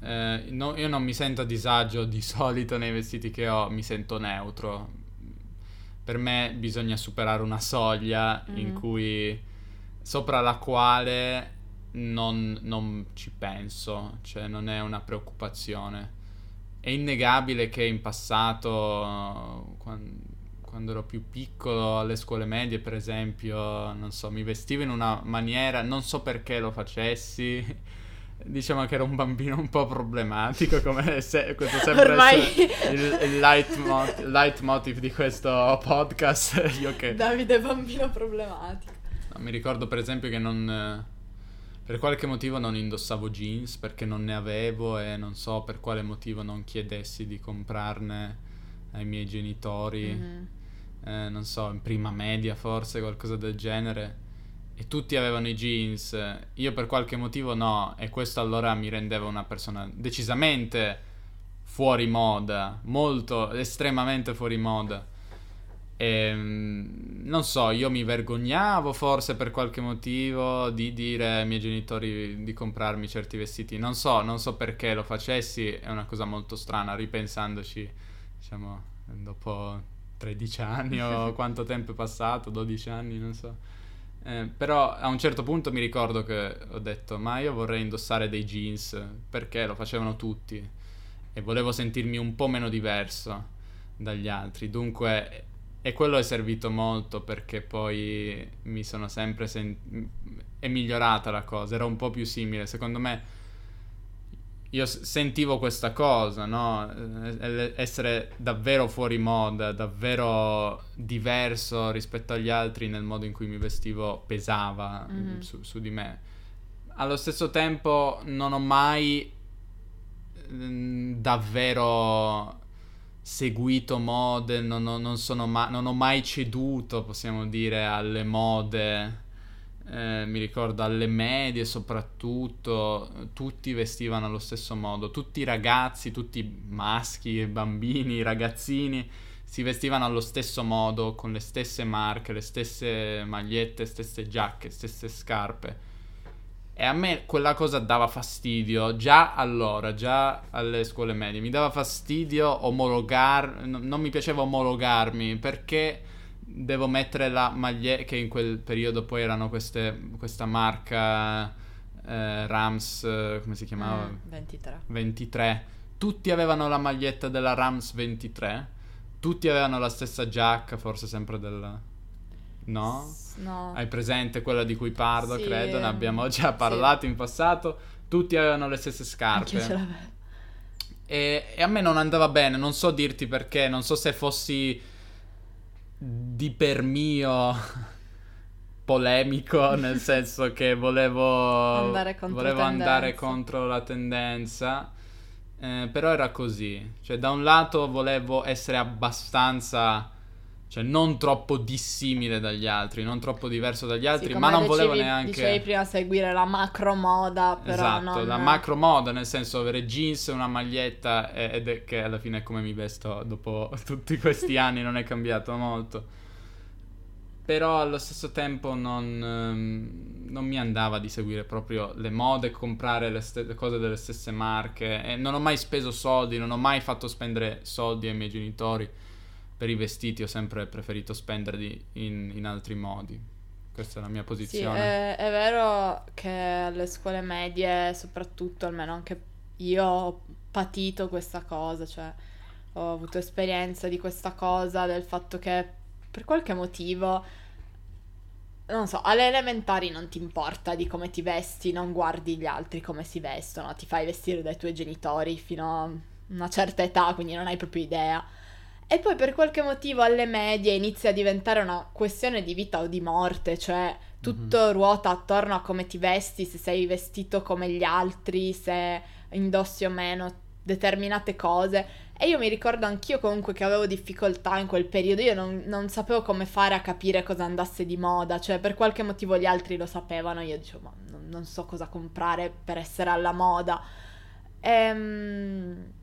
Eh, 0.03 0.45
no- 0.50 0.75
io 0.77 0.88
non 0.88 1.03
mi 1.03 1.13
sento 1.13 1.41
a 1.41 1.45
disagio 1.45 2.03
di 2.05 2.22
solito 2.22 2.77
nei 2.77 2.91
vestiti 2.91 3.31
che 3.31 3.48
ho, 3.48 3.69
mi 3.69 3.83
sento 3.83 4.17
neutro. 4.19 4.89
Per 6.03 6.17
me 6.17 6.53
bisogna 6.57 6.98
superare 6.98 7.41
una 7.43 7.60
soglia 7.62 8.43
in 8.55 8.67
Mhm. 8.67 8.74
cui 8.74 9.41
sopra 10.01 10.41
la 10.41 10.55
quale 10.57 11.51
non, 11.91 12.57
non 12.63 13.05
ci 13.13 13.31
penso, 13.31 14.17
cioè 14.22 14.48
non 14.48 14.67
è 14.67 14.81
una 14.81 15.00
preoccupazione. 15.00 16.22
È 16.81 16.89
innegabile 16.89 17.69
che 17.69 17.86
in 17.86 18.01
passato, 18.01 19.75
quan- 19.77 20.19
quando, 20.62 20.91
ero 20.91 21.03
più 21.03 21.29
piccolo, 21.29 22.00
alle 22.00 22.17
scuole 22.17 22.45
medie, 22.45 22.79
per 22.79 22.93
esempio, 22.95 23.93
non 23.93 24.12
so, 24.12 24.29
mi 24.31 24.43
vestivo 24.43 24.83
in 24.83 24.89
una 24.89 25.22
maniera, 25.24 25.81
non 25.81 26.01
so 26.03 26.22
perché 26.22 26.60
lo 26.60 26.72
facessi. 26.72 27.63
Diciamo 28.46 28.86
che 28.86 28.96
ero 28.96 29.06
un 29.06 29.16
bambino 29.16 29.58
un 29.58 29.70
po' 29.70 29.88
problematico, 29.88 30.82
come 30.82 31.22
se, 31.22 31.56
questo 31.56 31.77
sembra 31.84 32.12
Ormai- 32.12 32.42
il, 32.92 33.20
il 33.24 33.40
leitmot- 33.40 34.20
leitmotiv 34.25 35.00
di 35.00 35.12
questo 35.12 35.79
podcast. 35.84 36.77
Io 36.82 36.96
che 36.96 37.16
Davide 37.16 37.60
bambino 37.60 38.10
problematico. 38.10 38.92
No, 39.34 39.40
mi 39.44 39.51
ricordo 39.51 39.88
per 39.88 39.98
esempio 39.98 40.29
che 40.29 40.40
non... 40.40 41.06
Per 41.86 42.00
qualche 42.00 42.27
motivo 42.27 42.60
non 42.60 42.75
indossavo 42.77 43.29
jeans 43.29 43.75
perché 43.77 44.06
non 44.06 44.24
ne 44.24 44.34
avevo 44.34 45.00
e 45.00 45.18
non 45.18 45.36
so 45.36 45.64
per 45.64 45.79
quale 45.82 46.01
motivo 46.01 46.42
non 46.42 46.64
chiedessi 46.64 47.27
di 47.27 47.40
comprarne 47.40 48.38
ai 48.92 49.03
miei 49.06 49.25
genitori, 49.25 50.14
Mhm. 50.14 50.48
eh, 51.06 51.29
non 51.29 51.44
so, 51.44 51.70
in 51.72 51.82
prima 51.82 52.10
media 52.12 52.56
forse, 52.56 53.00
qualcosa 53.01 53.36
del 53.36 53.56
genere. 53.56 54.22
E 54.75 54.88
tutti 54.88 55.16
avevano 55.16 55.48
i 55.48 55.53
jeans, 55.53 56.18
io 56.55 56.74
per 56.74 56.88
qualche 56.88 57.16
motivo 57.16 57.53
no, 57.53 57.96
e 57.98 58.09
questo 58.09 58.42
allora 58.42 58.74
mi 58.74 58.90
rendeva 58.90 59.25
una 59.25 59.44
persona 59.44 59.90
decisamente 59.94 61.12
fuori 61.64 62.07
moda, 62.07 62.79
molto, 62.83 63.51
estremamente 63.51 64.33
fuori 64.33 64.57
moda. 64.57 65.05
Ehm, 65.98 67.22
non 67.24 67.44
so, 67.44 67.70
io 67.72 67.90
mi 67.90 68.03
vergognavo 68.03 68.94
forse 68.94 69.36
per 69.36 69.51
qualche 69.51 69.79
motivo 69.79 70.70
di 70.70 70.94
dire 70.94 71.38
ai 71.38 71.48
miei 71.48 71.59
genitori 71.59 72.44
di 72.44 72.53
comprarmi 72.53 73.07
certi 73.07 73.38
vestiti. 73.38 73.77
Non 73.77 73.96
so, 73.96 74.22
non 74.22 74.40
so 74.40 74.55
perché 74.55 74.94
lo 74.94 75.03
facessi, 75.03 75.72
è 75.72 75.90
una 75.90 76.05
cosa 76.05 76.25
molto 76.25 76.55
strana, 76.55 76.96
ripensandoci, 76.96 77.90
diciamo, 78.38 78.81
dopo 79.05 79.81
13 80.18 80.62
anni 80.62 81.01
o 81.01 81.31
quanto 81.36 81.64
tempo 81.64 81.92
è 81.92 81.96
passato, 81.96 82.50
12 82.50 82.90
anni, 82.90 83.18
non 83.18 83.33
so. 83.33 83.55
Eh, 84.25 84.50
però 84.55 84.92
a 84.94 85.07
un 85.07 85.18
certo 85.20 85.44
punto 85.44 85.72
mi 85.72 85.81
ricordo 85.81 86.24
che 86.24 86.57
ho 86.70 86.79
detto, 86.79 87.18
ma 87.18 87.40
io 87.40 87.53
vorrei 87.53 87.81
indossare 87.81 88.29
dei 88.29 88.46
jeans, 88.46 88.98
perché 89.29 89.66
lo 89.66 89.75
facevano 89.75 90.16
tutti 90.16 90.66
e 91.33 91.42
volevo 91.42 91.72
sentirmi 91.74 92.18
un 92.18 92.36
po' 92.36 92.48
meno 92.48 92.70
diverso 92.70 93.44
dagli 93.98 94.29
altri. 94.29 94.70
Dunque, 94.70 95.44
e 95.81 95.92
quello 95.94 96.18
è 96.18 96.24
servito 96.24 96.70
molto 96.72 97.22
perché 97.22 97.62
poi 97.62 98.48
mi 98.64 98.83
sono 98.83 99.09
sempre 99.09 99.48
sen- 99.48 99.75
è 100.59 100.68
migliorata 100.70 101.29
la 101.31 101.44
cosa, 101.44 101.75
era 101.75 101.86
un 101.86 101.98
po' 101.98 102.09
più 102.09 102.24
simile. 102.25 102.66
Secondo 102.66 103.00
me 103.00 103.22
io 104.74 104.86
sentivo 104.88 105.59
questa 105.59 105.92
cosa, 105.94 106.46
no? 106.46 106.92
Eh, 106.92 107.74
Essere 107.75 108.31
davvero 108.38 108.88
fuori 108.88 109.18
moda, 109.20 109.72
davvero 109.72 110.83
diverso 110.96 111.92
rispetto 111.92 112.33
agli 112.33 112.50
altri 112.50 112.88
nel 112.88 113.03
modo 113.03 113.25
in 113.25 113.33
cui 113.33 113.46
mi 113.48 113.57
vestivo 113.57 114.24
pesava 114.25 115.05
mm, 115.09 115.18
Mhm. 115.33 115.40
su, 115.42 115.62
su 115.62 115.79
di 115.79 115.90
me. 115.92 116.20
Allo 116.96 117.18
stesso 117.18 117.50
tempo 117.51 118.22
non 118.25 118.51
ho 118.53 118.59
mai 118.59 119.31
mm, 120.51 121.14
davvero 121.22 122.59
seguito 123.22 124.00
mode, 124.00 124.59
non, 124.62 124.86
ho- 124.86 124.98
non 124.98 125.18
sono 125.18 125.48
ma- 125.48 125.70
non 125.70 125.86
ho 125.86 125.94
mai 125.94 126.24
ceduto, 126.24 127.03
possiamo 127.03 127.46
dire, 127.48 127.86
alle 127.86 128.24
mode. 128.24 129.22
Eh, 129.89 130.25
mi 130.25 130.39
ricordo 130.39 130.83
alle 130.83 131.07
medie 131.07 131.65
soprattutto, 131.65 133.29
tutti 133.33 133.74
vestivano 133.74 134.25
allo 134.25 134.39
stesso 134.39 134.75
modo, 134.75 135.11
tutti 135.11 135.41
i 135.41 135.43
ragazzi, 135.43 136.11
tutti 136.11 136.39
i 136.39 136.63
maschi, 136.67 137.41
e 137.41 137.48
bambini, 137.48 138.22
ragazzini 138.22 139.09
si 139.53 139.61
vestivano 139.61 140.05
allo 140.05 140.19
stesso 140.19 140.63
modo, 140.63 141.13
con 141.13 141.31
le 141.31 141.39
stesse 141.39 141.83
marche, 141.83 142.33
le 142.33 142.41
stesse 142.41 143.24
magliette, 143.24 143.85
stesse 143.85 144.27
giacche, 144.27 144.72
stesse 144.72 145.07
scarpe. 145.07 145.91
E 146.74 146.83
a 146.83 146.91
me 146.91 147.27
quella 147.27 147.53
cosa 147.53 147.77
dava 147.77 148.07
fastidio 148.07 148.96
già 148.96 149.35
allora, 149.35 149.93
già 149.93 150.46
alle 150.50 150.83
scuole 150.83 151.13
medie. 151.13 151.39
Mi 151.39 151.51
dava 151.51 151.69
fastidio 151.69 152.65
omologar, 152.65 153.67
no- 153.67 153.77
non 153.79 154.01
mi 154.01 154.09
piaceva 154.09 154.41
omologarmi 154.41 155.35
perché 155.35 156.01
devo 156.55 156.87
mettere 156.87 157.29
la 157.29 157.50
maglietta, 157.50 158.03
che 158.03 158.16
in 158.18 158.29
quel 158.29 158.59
periodo 158.59 159.03
poi 159.03 159.22
erano 159.24 159.50
queste, 159.50 160.00
questa 160.18 160.46
marca 160.46 161.53
eh, 162.05 162.48
Rams, 162.48 163.01
come 163.42 163.55
si 163.55 163.66
chiamava? 163.66 164.05
Mm, 164.07 164.16
23. 164.29 164.81
23. 164.87 165.66
Tutti 165.98 166.31
avevano 166.31 166.68
la 166.68 166.77
maglietta 166.77 167.27
della 167.29 167.53
Rams 167.53 167.94
23. 167.94 168.68
Tutti 169.20 169.48
avevano 169.48 169.79
la 169.79 169.89
stessa 169.89 170.27
giacca, 170.27 170.77
forse 170.77 171.07
sempre 171.07 171.39
del... 171.39 171.79
No? 172.66 173.01
S- 173.09 173.22
No. 173.37 173.74
Hai 173.74 173.87
presente 173.87 174.44
quella 174.44 174.63
di 174.63 174.75
cui 174.75 174.92
parlo, 174.92 175.37
Sì, 175.37 175.44
credo, 175.44 175.79
ne 175.79 175.85
abbiamo 175.87 176.27
già 176.27 176.51
sì. 176.51 176.55
parlato 176.55 177.05
in 177.07 177.16
passato. 177.16 177.77
Tutti 178.07 178.35
avevano 178.37 178.68
le 178.68 178.77
stesse 178.77 179.01
Anch'io 179.20 179.59
ce 179.59 179.66
scarpe. 179.66 179.74
l'avevo. 179.74 180.11
E, 181.05 181.46
e, 181.55 181.63
a 181.63 181.68
me 181.68 181.81
non 181.81 181.98
andava 181.98 182.29
bene, 182.29 182.57
non 182.57 182.74
so 182.74 182.92
dirti 182.92 183.25
perché, 183.27 183.68
non 183.68 183.81
so 183.83 183.96
se 183.96 184.13
fossi 184.13 184.79
di 186.05 186.51
per 186.51 186.81
mio 186.81 187.55
polemico, 188.83 189.75
nel 189.75 190.00
senso 190.00 190.51
che 190.51 190.75
volevo 190.75 191.85
andare 191.85 192.16
contro, 192.16 192.37
volevo 192.37 192.61
andare 192.61 193.13
contro 193.13 193.66
la 193.66 193.81
tendenza. 193.81 194.92
Eh, 195.59 195.89
però 195.92 196.11
era 196.11 196.29
così, 196.31 196.96
cioè 197.01 197.18
da 197.18 197.31
un 197.31 197.42
lato 197.42 197.89
volevo 197.89 198.44
essere 198.46 198.75
abbastanza 198.75 200.11
cioè 200.74 200.81
non 200.81 201.20
troppo 201.20 201.57
dissimile 201.57 202.40
dagli 202.40 202.66
altri, 202.66 203.03
non 203.03 203.20
troppo 203.20 203.48
diverso 203.48 203.86
dagli 203.86 204.07
altri, 204.07 204.33
sì, 204.33 204.40
ma 204.40 204.50
non 204.50 204.64
dicevi, 204.64 204.75
volevo 204.75 204.94
neanche... 204.96 205.29
Dicevi 205.29 205.59
prima 205.59 205.86
seguire 205.86 206.33
la 206.33 206.46
macro 206.46 206.96
moda, 206.96 207.59
però 207.62 207.75
Esatto, 207.75 208.01
non... 208.01 208.25
la 208.25 208.38
macro 208.40 208.75
moda, 208.75 209.12
nel 209.12 209.27
senso 209.27 209.59
avere 209.59 209.86
jeans, 209.86 210.25
una 210.29 210.48
maglietta 210.48 211.31
ed 211.31 211.68
è 211.68 211.83
che 211.83 212.01
alla 212.01 212.18
fine 212.18 212.40
è 212.40 212.42
come 212.42 212.62
mi 212.62 212.74
vesto 212.74 213.22
dopo 213.24 213.70
tutti 213.86 214.18
questi 214.18 214.57
anni, 214.57 214.81
non 214.81 214.98
è 214.98 215.03
cambiato 215.03 215.55
molto. 215.55 216.05
Però 217.46 217.79
allo 217.79 218.00
stesso 218.00 218.31
tempo 218.31 218.74
non, 218.74 219.03
um, 219.22 220.31
non 220.31 220.44
mi 220.44 220.57
andava 220.57 220.98
di 220.98 221.07
seguire 221.07 221.44
proprio 221.44 221.94
le 221.98 222.09
mode, 222.09 222.50
comprare 222.50 223.12
le, 223.12 223.22
st- 223.22 223.46
le 223.46 223.53
cose 223.53 223.77
delle 223.77 223.96
stesse 223.96 224.31
marche 224.31 225.03
e 225.03 225.18
non 225.18 225.36
ho 225.36 225.40
mai 225.40 225.55
speso 225.55 225.92
soldi, 225.92 226.40
non 226.40 226.50
ho 226.50 226.57
mai 226.57 226.81
fatto 226.81 227.07
spendere 227.07 227.59
soldi 227.62 228.07
ai 228.07 228.16
miei 228.16 228.31
genitori 228.31 228.90
per 229.57 229.70
i 229.70 229.75
vestiti 229.75 230.24
ho 230.24 230.27
sempre 230.27 230.66
preferito 230.68 231.13
spenderli 231.13 231.85
in, 231.94 232.31
in 232.35 232.46
altri 232.46 232.75
modi. 232.75 233.20
Questa 233.74 234.00
è 234.00 234.03
la 234.03 234.09
mia 234.09 234.24
posizione. 234.24 234.77
Sì, 234.77 234.85
è, 234.85 235.16
è, 235.16 235.29
vero 235.29 236.03
che 236.13 236.29
alle 236.29 236.85
scuole 236.85 237.22
medie, 237.22 237.94
soprattutto, 237.94 238.68
almeno 238.68 238.94
anche 238.94 239.20
io 239.57 239.83
ho 239.83 240.22
patito 240.51 241.09
questa 241.09 241.42
cosa, 241.42 241.85
cioè 241.85 242.13
ho 242.74 242.94
avuto 242.94 243.18
esperienza 243.18 243.87
di 243.87 243.98
questa 243.98 244.33
cosa, 244.33 244.85
del 244.85 245.03
fatto 245.03 245.39
che 245.39 245.68
per 246.09 246.25
qualche 246.25 246.53
motivo, 246.53 247.24
non 248.68 248.87
so, 248.87 249.01
alle 249.01 249.27
elementari 249.27 249.89
non 249.89 250.09
ti 250.09 250.20
importa 250.20 250.75
di 250.75 250.85
come 250.85 251.09
ti 251.09 251.24
vesti, 251.24 251.72
non 251.72 251.92
guardi 251.92 252.37
gli 252.37 252.46
altri 252.46 252.81
come 252.81 253.03
si 253.03 253.20
vestono, 253.20 253.74
ti 253.75 253.87
fai 253.87 254.05
vestire 254.05 254.44
dai 254.44 254.57
tuoi 254.57 254.74
genitori 254.74 255.37
fino 255.37 255.83
a 255.83 255.89
una 256.27 256.50
certa 256.50 256.83
età, 256.83 257.13
quindi 257.16 257.33
non 257.33 257.48
hai 257.48 257.57
proprio 257.57 257.83
idea. 257.83 258.24
E 258.94 259.00
poi 259.00 259.16
per 259.16 259.34
qualche 259.34 259.64
motivo 259.64 260.03
alle 260.03 260.27
medie 260.27 260.75
inizia 260.75 261.10
a 261.10 261.14
diventare 261.14 261.62
una 261.62 261.90
questione 261.92 262.44
di 262.44 262.53
vita 262.53 262.79
o 262.79 262.86
di 262.86 263.01
morte, 263.01 263.58
cioè 263.58 263.98
tutto 264.20 264.60
mm-hmm. 264.60 264.72
ruota 264.72 265.10
attorno 265.10 265.56
a 265.56 265.62
come 265.62 265.88
ti 265.88 265.98
vesti, 265.98 266.46
se 266.46 266.60
sei 266.60 266.86
vestito 266.86 267.42
come 267.42 267.68
gli 267.70 267.82
altri, 267.82 268.53
se 268.53 269.01
indossi 269.32 269.84
o 269.86 269.90
meno 269.90 270.32
determinate 270.62 271.36
cose. 271.36 271.88
E 272.16 272.27
io 272.27 272.38
mi 272.38 272.48
ricordo 272.48 272.86
anch'io 272.86 273.18
comunque 273.18 273.53
che 273.53 273.64
avevo 273.64 273.88
difficoltà 273.88 274.60
in 274.60 274.68
quel 274.68 274.86
periodo, 274.86 275.24
io 275.24 275.34
non, 275.34 275.64
non, 275.66 275.90
sapevo 275.90 276.22
come 276.22 276.46
fare 276.46 276.75
a 276.75 276.82
capire 276.82 277.24
cosa 277.24 277.46
andasse 277.46 277.88
di 277.88 277.98
moda, 277.98 278.40
cioè 278.40 278.60
per 278.60 278.75
qualche 278.75 279.01
motivo 279.01 279.40
gli 279.40 279.48
altri 279.48 279.75
lo 279.75 279.88
sapevano, 279.88 280.42
io 280.42 280.60
dicevo 280.60 280.84
ma 280.84 280.94
non, 281.10 281.29
non 281.29 281.46
so 281.46 281.66
cosa 281.66 281.88
comprare 281.88 282.53
per 282.64 282.77
essere 282.77 283.10
alla 283.10 283.32
moda. 283.32 283.82
Ehm 284.60 286.01